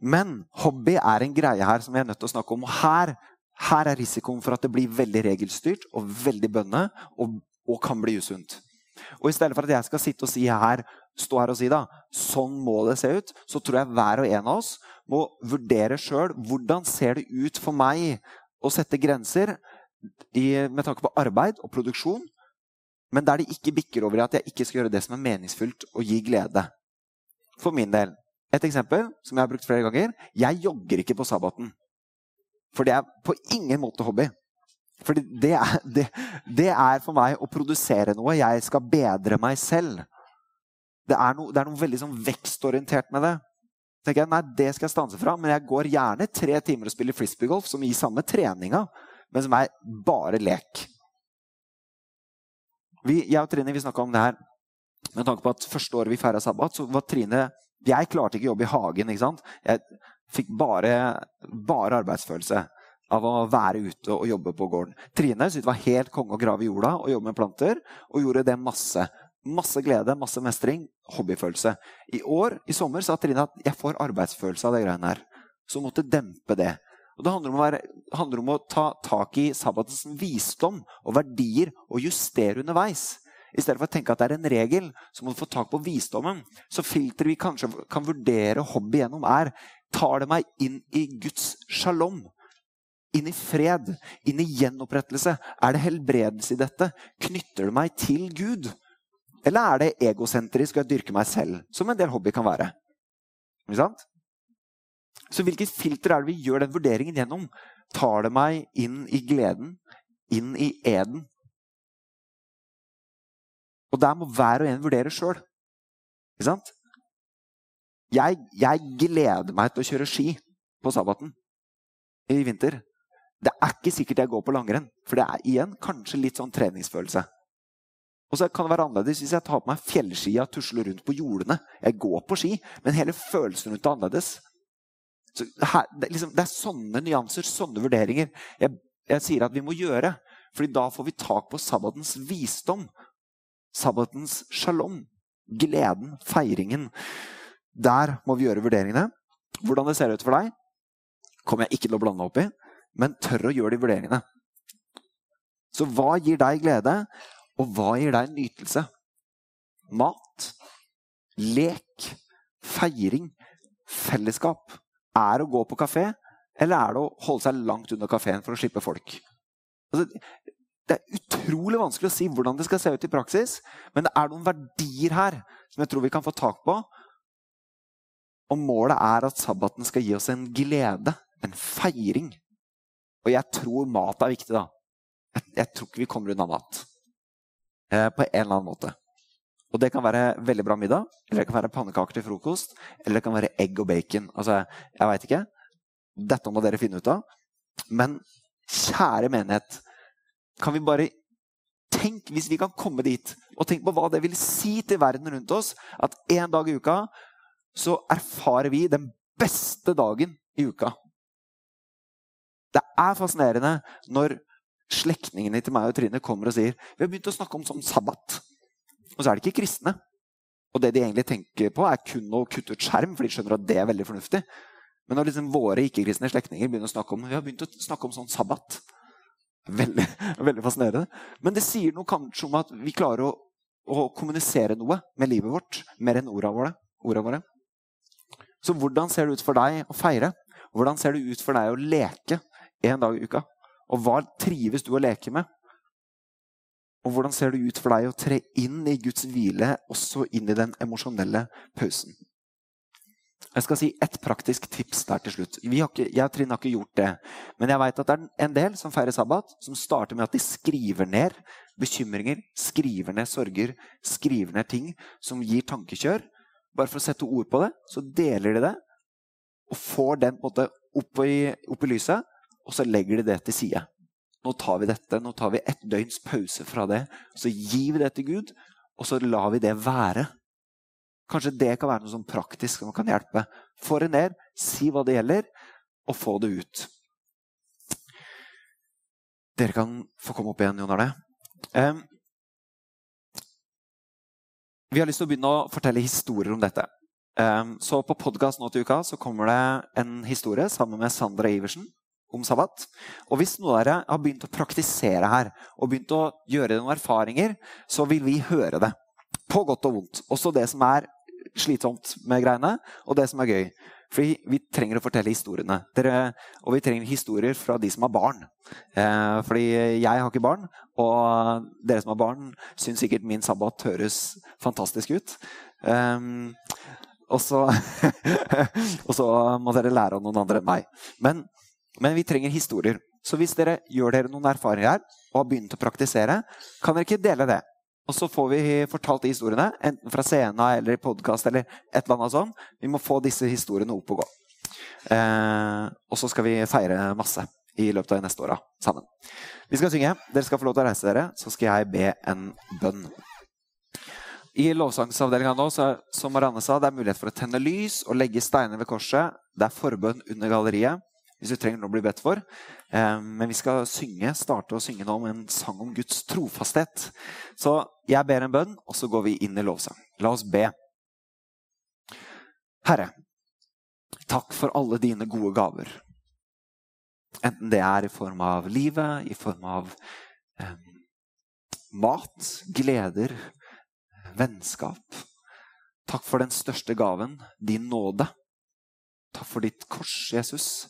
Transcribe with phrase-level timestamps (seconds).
[0.00, 2.66] Men hobby er en greie her som vi er nødt til å snakke om.
[2.66, 3.14] Og her,
[3.70, 7.38] her er risikoen for at det blir veldig regelstyrt og veldig bønne, og,
[7.70, 8.58] og kan bli usunt.
[9.20, 10.84] Og I stedet for at jeg skal sitte og si her,
[11.18, 14.30] stå her og si da, sånn må det se ut, så tror jeg hver og
[14.30, 14.74] en av oss
[15.10, 18.18] må vurdere sjøl hvordan ser det ut for meg
[18.64, 19.54] å sette grenser
[20.34, 22.24] i, med tanke på arbeid og produksjon,
[23.14, 25.22] men der det ikke bikker over i at jeg ikke skal gjøre det som er
[25.22, 26.64] meningsfullt og gi glede
[27.62, 28.12] for min del.
[28.54, 30.12] Et eksempel som jeg har brukt flere ganger.
[30.34, 31.70] Jeg jogger ikke på sabbaten.
[32.74, 34.26] For det er på ingen måte hobby.
[35.04, 36.06] For det det,
[36.46, 38.36] det er, for meg å produsere noe.
[38.38, 40.02] Jeg skal bedre meg selv.
[41.04, 43.34] Det er noe, det er noe veldig sånn vekstorientert med det.
[44.04, 46.94] tenker jeg, Nei, det skal jeg stanse fra, men jeg går gjerne tre timer og
[46.94, 48.84] spiller frisbeegolf, som gir samme treninga,
[49.32, 50.86] men som er bare lek.
[53.04, 54.36] Vi, jeg og Trine vi snakka om det her
[55.14, 57.50] med tanke på at første året vi feira sabbat, så var Trine
[57.84, 59.10] Jeg klarte ikke å jobbe i hagen.
[59.12, 59.42] ikke sant?
[59.60, 59.82] Jeg
[60.32, 62.62] fikk bare, bare arbeidsfølelse
[63.12, 64.96] av å være ute og jobbe på gården.
[65.16, 67.82] Trine syntes det var helt konge å grave i jorda og jobbe med planter.
[68.12, 69.06] Og gjorde det masse.
[69.44, 70.86] Masse glede, masse mestring,
[71.18, 71.74] hobbyfølelse.
[72.16, 75.20] I år, i sommer, sa Trine at jeg får arbeidsfølelse av de greiene her.
[75.68, 76.72] Så hun måtte dempe det.
[77.18, 77.82] Og Det handler om, være,
[78.16, 83.20] handler om å ta tak i sabbatens visdom og verdier og justere underveis.
[83.54, 85.68] I stedet for å tenke at det er en regel, så må du få tak
[85.70, 86.40] på visdommen.
[86.66, 89.52] Så filteret vi kanskje kan vurdere hobby gjennom, er
[89.94, 92.24] tar det meg inn i Guds shalom?
[93.14, 93.92] Inn i fred?
[94.26, 95.36] Inn i gjenopprettelse?
[95.62, 96.90] Er det helbredelse i dette?
[97.22, 98.70] Knytter det meg til Gud?
[99.44, 101.60] Eller er det egosentrisk og jeg dyrker meg selv?
[101.74, 102.70] Som en del hobby kan være.
[103.68, 104.02] Ikke sant?
[105.30, 107.46] Så hvilket filter er det vi gjør den vurderingen gjennom?
[107.94, 109.76] Tar det meg inn i gleden?
[110.32, 111.22] Inn i eden?
[113.94, 115.38] Og der må hver og en vurdere sjøl.
[116.34, 116.72] Ikke sant?
[118.14, 120.26] Jeg, jeg, gleder meg til å kjøre ski
[120.82, 121.32] på sabbaten
[122.30, 122.80] i vinter.
[123.44, 126.52] Det er ikke sikkert jeg går på langrenn, for det er igjen kanskje litt sånn
[126.54, 127.24] treningsfølelse.
[128.32, 131.04] Og så kan det være annerledes hvis jeg tar på meg fjellskia og tusler rundt
[131.06, 131.58] på jordene.
[131.84, 132.52] Jeg går på ski,
[132.82, 134.30] men hele følelsen rundt er annerledes.
[135.38, 138.30] Her, det, liksom, det, er sånne nyanser, sånne vurderinger,
[138.62, 138.74] jeg,
[139.10, 140.14] jeg sier at vi må gjøre.
[140.54, 142.88] fordi da får vi tak på sabbatens visdom.
[143.74, 145.02] Sabbatens shalom.
[145.46, 146.88] Gleden, feiringen.
[147.74, 149.08] Der må vi gjøre vurderingene.
[149.62, 150.50] Hvordan det ser ut for deg,
[151.44, 152.48] kommer jeg ikke til å blande opp i,
[153.00, 154.20] men tør å gjøre de vurderingene.
[155.74, 157.00] Så hva gir deg glede,
[157.58, 158.84] og hva gir deg nytelse?
[159.94, 160.50] Mat,
[161.38, 162.10] lek,
[162.64, 163.28] feiring,
[163.86, 164.78] fellesskap.
[165.14, 166.08] Er det å gå på kafé,
[166.54, 169.16] eller er det å holde seg langt unna kafeen for å slippe folk?
[169.94, 170.06] Altså,
[170.84, 173.58] det er utrolig vanskelig å si hvordan det skal se ut i praksis,
[173.94, 175.38] men det er noen verdier her
[175.72, 176.76] som jeg tror vi kan få tak på.
[178.52, 182.30] Og målet er at sabbaten skal gi oss en glede, en feiring.
[183.24, 184.66] Og jeg tror mat er viktig, da.
[185.34, 186.84] Jeg, jeg tror ikke vi kommer unna mat.
[187.92, 188.92] Eh, på en eller annen måte.
[189.74, 193.18] Og det kan være veldig bra middag, eller det kan være pannekaker til frokost, eller
[193.18, 194.28] det kan være egg og bacon.
[194.38, 194.60] Altså,
[194.94, 195.42] jeg veit ikke.
[196.14, 197.24] Dette må dere finne ut av.
[197.90, 198.20] Men
[198.70, 199.80] kjære menighet,
[200.62, 201.10] kan vi bare
[201.94, 205.30] Tenk hvis vi kan komme dit, og tenk på hva det vil si til verden
[205.30, 205.70] rundt oss
[206.02, 206.96] at en dag i uka
[207.78, 209.06] så erfarer vi den
[209.38, 210.90] beste dagen i uka.
[212.74, 213.76] Det er fascinerende
[214.12, 214.38] når
[214.92, 217.84] slektningene til meg og Trine kommer og sier vi har begynt å snakke om sånn
[217.84, 218.40] sabbat.
[219.14, 219.94] Og så er de ikke kristne.
[220.74, 223.54] Og det de egentlig tenker på, er kun å kutte ut skjerm, for de skjønner
[223.54, 224.40] at det er veldig fornuftig.
[225.06, 228.08] Men når liksom våre ikke-kristne slektninger begynner å snakke om vi har begynt å snakke
[228.08, 228.80] om sånn sabbat
[229.64, 230.04] Veldig,
[230.44, 231.06] veldig fascinerende.
[231.40, 233.30] Men det sier noe kanskje om at vi klarer å,
[233.88, 236.72] å kommunisere noe med livet vårt mer enn ordene våre.
[237.00, 237.38] Ordene våre.
[238.64, 240.34] Så hvordan ser det ut for deg å feire?
[240.76, 242.42] Hvordan ser det ut for deg å leke
[242.90, 243.44] en dag i uka?
[243.92, 245.48] Og hva trives du å leke med?
[247.04, 250.48] Og hvordan ser det ut for deg å tre inn i Guds hvile, også inn
[250.48, 251.44] i den emosjonelle
[251.76, 252.14] pausen?
[253.54, 255.58] Jeg skal si ett praktisk tips der til slutt.
[255.62, 257.10] Ikke, jeg og Trine har ikke gjort det.
[257.60, 260.34] Men jeg vet at det er en del som feirer sabbat, som starter med at
[260.34, 261.36] de skriver ned
[261.78, 264.90] bekymringer, skriver ned sorger, skriver ned ting
[265.22, 266.24] som gir tankekjør.
[266.74, 268.74] Bare for å sette ord på det, så deler de det
[269.70, 270.66] og får den på en måte
[270.98, 271.36] opp i,
[271.70, 272.33] opp i lyset
[272.64, 273.82] og så legger de det til side.
[274.44, 277.04] Nå tar vi dette, nå tar vi et døgns pause fra det.
[277.36, 278.52] Så gir vi det til Gud,
[279.00, 280.26] og så lar vi det være.
[281.32, 283.46] Kanskje det kan være noe sånn praktisk som kan hjelpe.
[283.80, 285.48] Få det ned, si hva det gjelder,
[286.04, 286.84] og få det ut.
[289.56, 291.08] Dere kan få komme opp igjen, Jon Arne.
[291.72, 292.02] Um,
[294.92, 296.84] vi har lyst til å begynne å fortelle historier om dette.
[297.40, 299.62] Um, så på podkast nå til uka så kommer det
[300.04, 301.88] en historie sammen med Sandra Iversen
[302.34, 302.86] om sabbat.
[303.30, 306.94] Og hvis noen av dere har begynt å praktisere her og begynt å gjøre noen
[306.96, 307.56] erfaringer,
[307.88, 308.92] så vil vi høre det.
[309.50, 310.22] På godt og vondt.
[310.32, 311.08] Også det som er
[311.58, 313.66] slitsomt med greiene, og det som er gøy.
[314.14, 315.80] Fordi vi trenger å fortelle historiene.
[315.96, 318.44] Dere, og vi trenger historier fra de som har barn.
[318.94, 320.68] Eh, fordi jeg har ikke barn,
[321.00, 324.20] og dere som har barn, syns sikkert min sabbat høres
[324.62, 325.34] fantastisk ut.
[325.82, 326.28] Eh,
[327.34, 327.64] og så,
[329.08, 329.28] og så
[329.62, 330.88] må dere lære av noen andre enn meg.
[331.24, 331.42] Men
[332.00, 332.98] men vi trenger historier.
[333.24, 336.42] Så hvis dere gjør dere noen erfaringer her og har begynt å praktisere,
[336.84, 337.60] kan dere ikke dele det.
[338.04, 342.02] Og så får vi fortalt de historiene, enten fra scenen eller i podkast eller et
[342.02, 342.64] eller annet sånt.
[342.80, 344.26] Vi må få disse historiene opp og gå.
[345.14, 347.46] Eh, og så skal vi feire masse
[347.80, 349.06] i løpet av de neste åra sammen.
[349.72, 350.12] Vi skal synge.
[350.34, 351.24] Dere skal få lov til å reise dere.
[351.40, 352.50] Så skal jeg be en
[352.82, 353.06] bønn.
[354.60, 358.20] I lovsangsavdelinga nå, så, som Marianne sa, det er mulighet for å tenne lys og
[358.20, 359.32] legge steiner ved korset.
[359.56, 361.02] Det er forbønn under galleriet
[361.44, 362.40] hvis du trenger noe å bli bedt for.
[362.88, 367.10] Eh, men vi skal synge, starte å synge nå med en sang om Guds trofasthet.
[367.60, 367.76] Så
[368.08, 369.98] jeg ber en bønn, og så går vi inn i lovsang.
[370.24, 370.70] La oss be.
[372.88, 373.10] Herre,
[374.24, 375.92] takk for alle dine gode gaver.
[377.44, 379.92] Enten det er i form av livet, i form av
[380.64, 380.72] eh,
[381.92, 383.36] mat, gleder,
[384.32, 385.20] vennskap.
[386.08, 388.30] Takk for den største gaven, din nåde.
[389.36, 390.86] Takk for ditt kors, Jesus.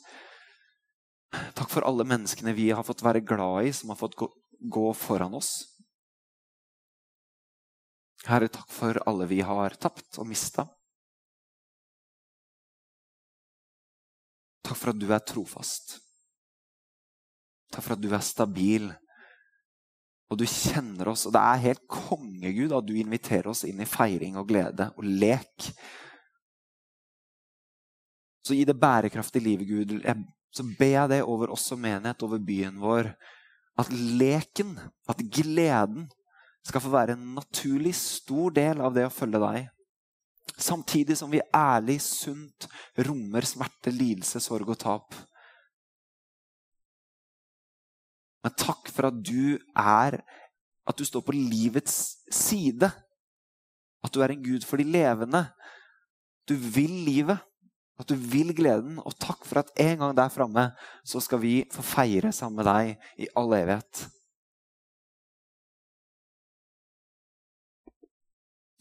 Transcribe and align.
Takk 1.55 1.71
for 1.71 1.87
alle 1.87 2.07
menneskene 2.09 2.55
vi 2.57 2.71
har 2.71 2.85
fått 2.87 3.05
være 3.05 3.25
glad 3.25 3.69
i, 3.69 3.73
som 3.73 3.93
har 3.93 3.99
fått 4.01 4.17
gå, 4.19 4.29
gå 4.61 4.87
foran 4.97 5.35
oss. 5.39 5.53
Herre, 8.25 8.49
takk 8.49 8.71
for 8.73 9.01
alle 9.09 9.29
vi 9.29 9.43
har 9.45 9.77
tapt 9.81 10.19
og 10.23 10.29
mista. 10.31 10.65
Takk 14.65 14.79
for 14.81 14.95
at 14.95 15.01
du 15.01 15.11
er 15.13 15.21
trofast. 15.21 15.99
Takk 17.75 17.85
for 17.85 17.97
at 17.97 18.05
du 18.05 18.09
er 18.15 18.25
stabil. 18.25 18.89
Og 20.33 20.41
du 20.41 20.47
kjenner 20.49 21.11
oss. 21.13 21.27
Og 21.29 21.35
det 21.37 21.43
er 21.43 21.65
helt 21.67 21.85
kongegud 21.91 22.73
at 22.73 22.87
du 22.89 22.95
inviterer 22.97 23.51
oss 23.53 23.67
inn 23.69 23.83
i 23.85 23.89
feiring 23.89 24.39
og 24.41 24.49
glede 24.49 24.89
og 24.97 25.05
lek. 25.05 25.69
Så 28.45 28.57
gi 28.57 28.65
det 28.69 28.77
bærekraftige 28.81 29.45
livet, 29.45 29.69
Gud. 29.69 29.93
Jeg 30.05 30.25
så 30.55 30.65
ber 30.79 30.93
jeg 30.93 31.11
det 31.11 31.23
over 31.27 31.51
oss 31.55 31.67
som 31.71 31.81
menighet, 31.83 32.23
over 32.23 32.39
byen 32.39 32.77
vår. 32.83 33.11
At 33.81 33.91
leken, 33.91 34.77
at 35.11 35.23
gleden, 35.35 36.07
skal 36.65 36.81
få 36.81 36.93
være 36.95 37.13
en 37.13 37.35
naturlig 37.37 37.93
stor 37.99 38.55
del 38.57 38.81
av 38.81 38.95
det 38.97 39.03
å 39.05 39.13
følge 39.13 39.41
deg. 39.43 39.67
Samtidig 40.55 41.17
som 41.19 41.33
vi 41.33 41.43
ærlig, 41.57 41.99
sunt 42.01 42.69
rommer 43.09 43.45
smerte, 43.49 43.93
lidelse, 43.93 44.41
sorg 44.41 44.71
og 44.73 44.79
tap. 44.81 45.17
Men 48.45 48.57
takk 48.61 48.89
for 48.93 49.09
at 49.09 49.21
du 49.25 49.57
er 49.73 50.21
At 50.85 50.99
du 51.01 51.05
står 51.09 51.23
på 51.25 51.33
livets 51.33 51.95
side. 52.29 52.91
At 54.05 54.13
du 54.13 54.19
er 54.21 54.35
en 54.35 54.43
Gud 54.45 54.67
for 54.69 54.77
de 54.77 54.85
levende. 54.85 55.41
Du 56.45 56.53
vil 56.61 56.93
livet. 57.07 57.41
At 58.01 58.11
du 58.11 58.17
vil 58.19 58.51
gleden. 58.57 58.99
Og 59.03 59.15
takk 59.23 59.47
for 59.47 59.63
at 59.63 59.71
en 59.81 60.01
gang 60.01 60.17
der 60.17 60.33
framme 60.33 60.67
så 61.07 61.23
skal 61.23 61.43
vi 61.43 61.55
få 61.73 61.85
feire 61.87 62.33
sammen 62.35 62.63
med 62.63 62.69
deg 62.71 63.27
i 63.27 63.31
all 63.39 63.55
evighet. 63.57 64.07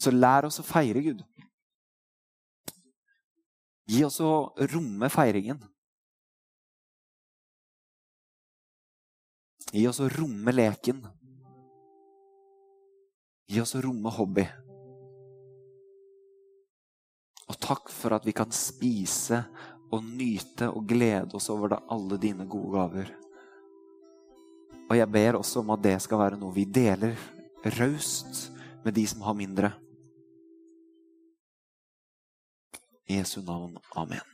Så 0.02 0.12
lær 0.12 0.48
oss 0.48 0.60
å 0.60 0.66
feire 0.66 1.00
Gud. 1.04 1.22
Gi 3.88 4.02
oss 4.04 4.18
å 4.24 4.32
romme 4.72 5.08
feiringen. 5.12 5.60
Gi 9.74 9.86
oss 9.88 10.00
å 10.00 10.08
romme 10.12 10.52
leken. 10.54 11.00
Gi 13.50 13.60
oss 13.60 13.74
å 13.76 13.82
romme 13.84 14.12
hobby. 14.14 14.44
Og 17.50 17.58
takk 17.60 17.90
for 17.92 18.16
at 18.16 18.24
vi 18.26 18.32
kan 18.36 18.50
spise 18.54 19.42
og 19.92 20.04
nyte 20.04 20.70
og 20.70 20.86
glede 20.88 21.36
oss 21.36 21.50
over 21.52 21.76
alle 21.92 22.18
dine 22.20 22.46
gode 22.50 22.72
gaver. 22.74 23.12
Og 24.90 24.96
jeg 24.98 25.10
ber 25.12 25.38
også 25.38 25.62
om 25.62 25.72
at 25.74 25.84
det 25.84 25.96
skal 26.04 26.20
være 26.20 26.40
noe 26.40 26.54
vi 26.54 26.66
deler 26.68 27.16
raust 27.78 28.50
med 28.84 28.96
de 28.96 29.06
som 29.08 29.24
har 29.24 29.36
mindre. 29.36 29.72
I 33.08 33.20
Jesu 33.20 33.40
navn. 33.40 33.76
Amen. 33.96 34.24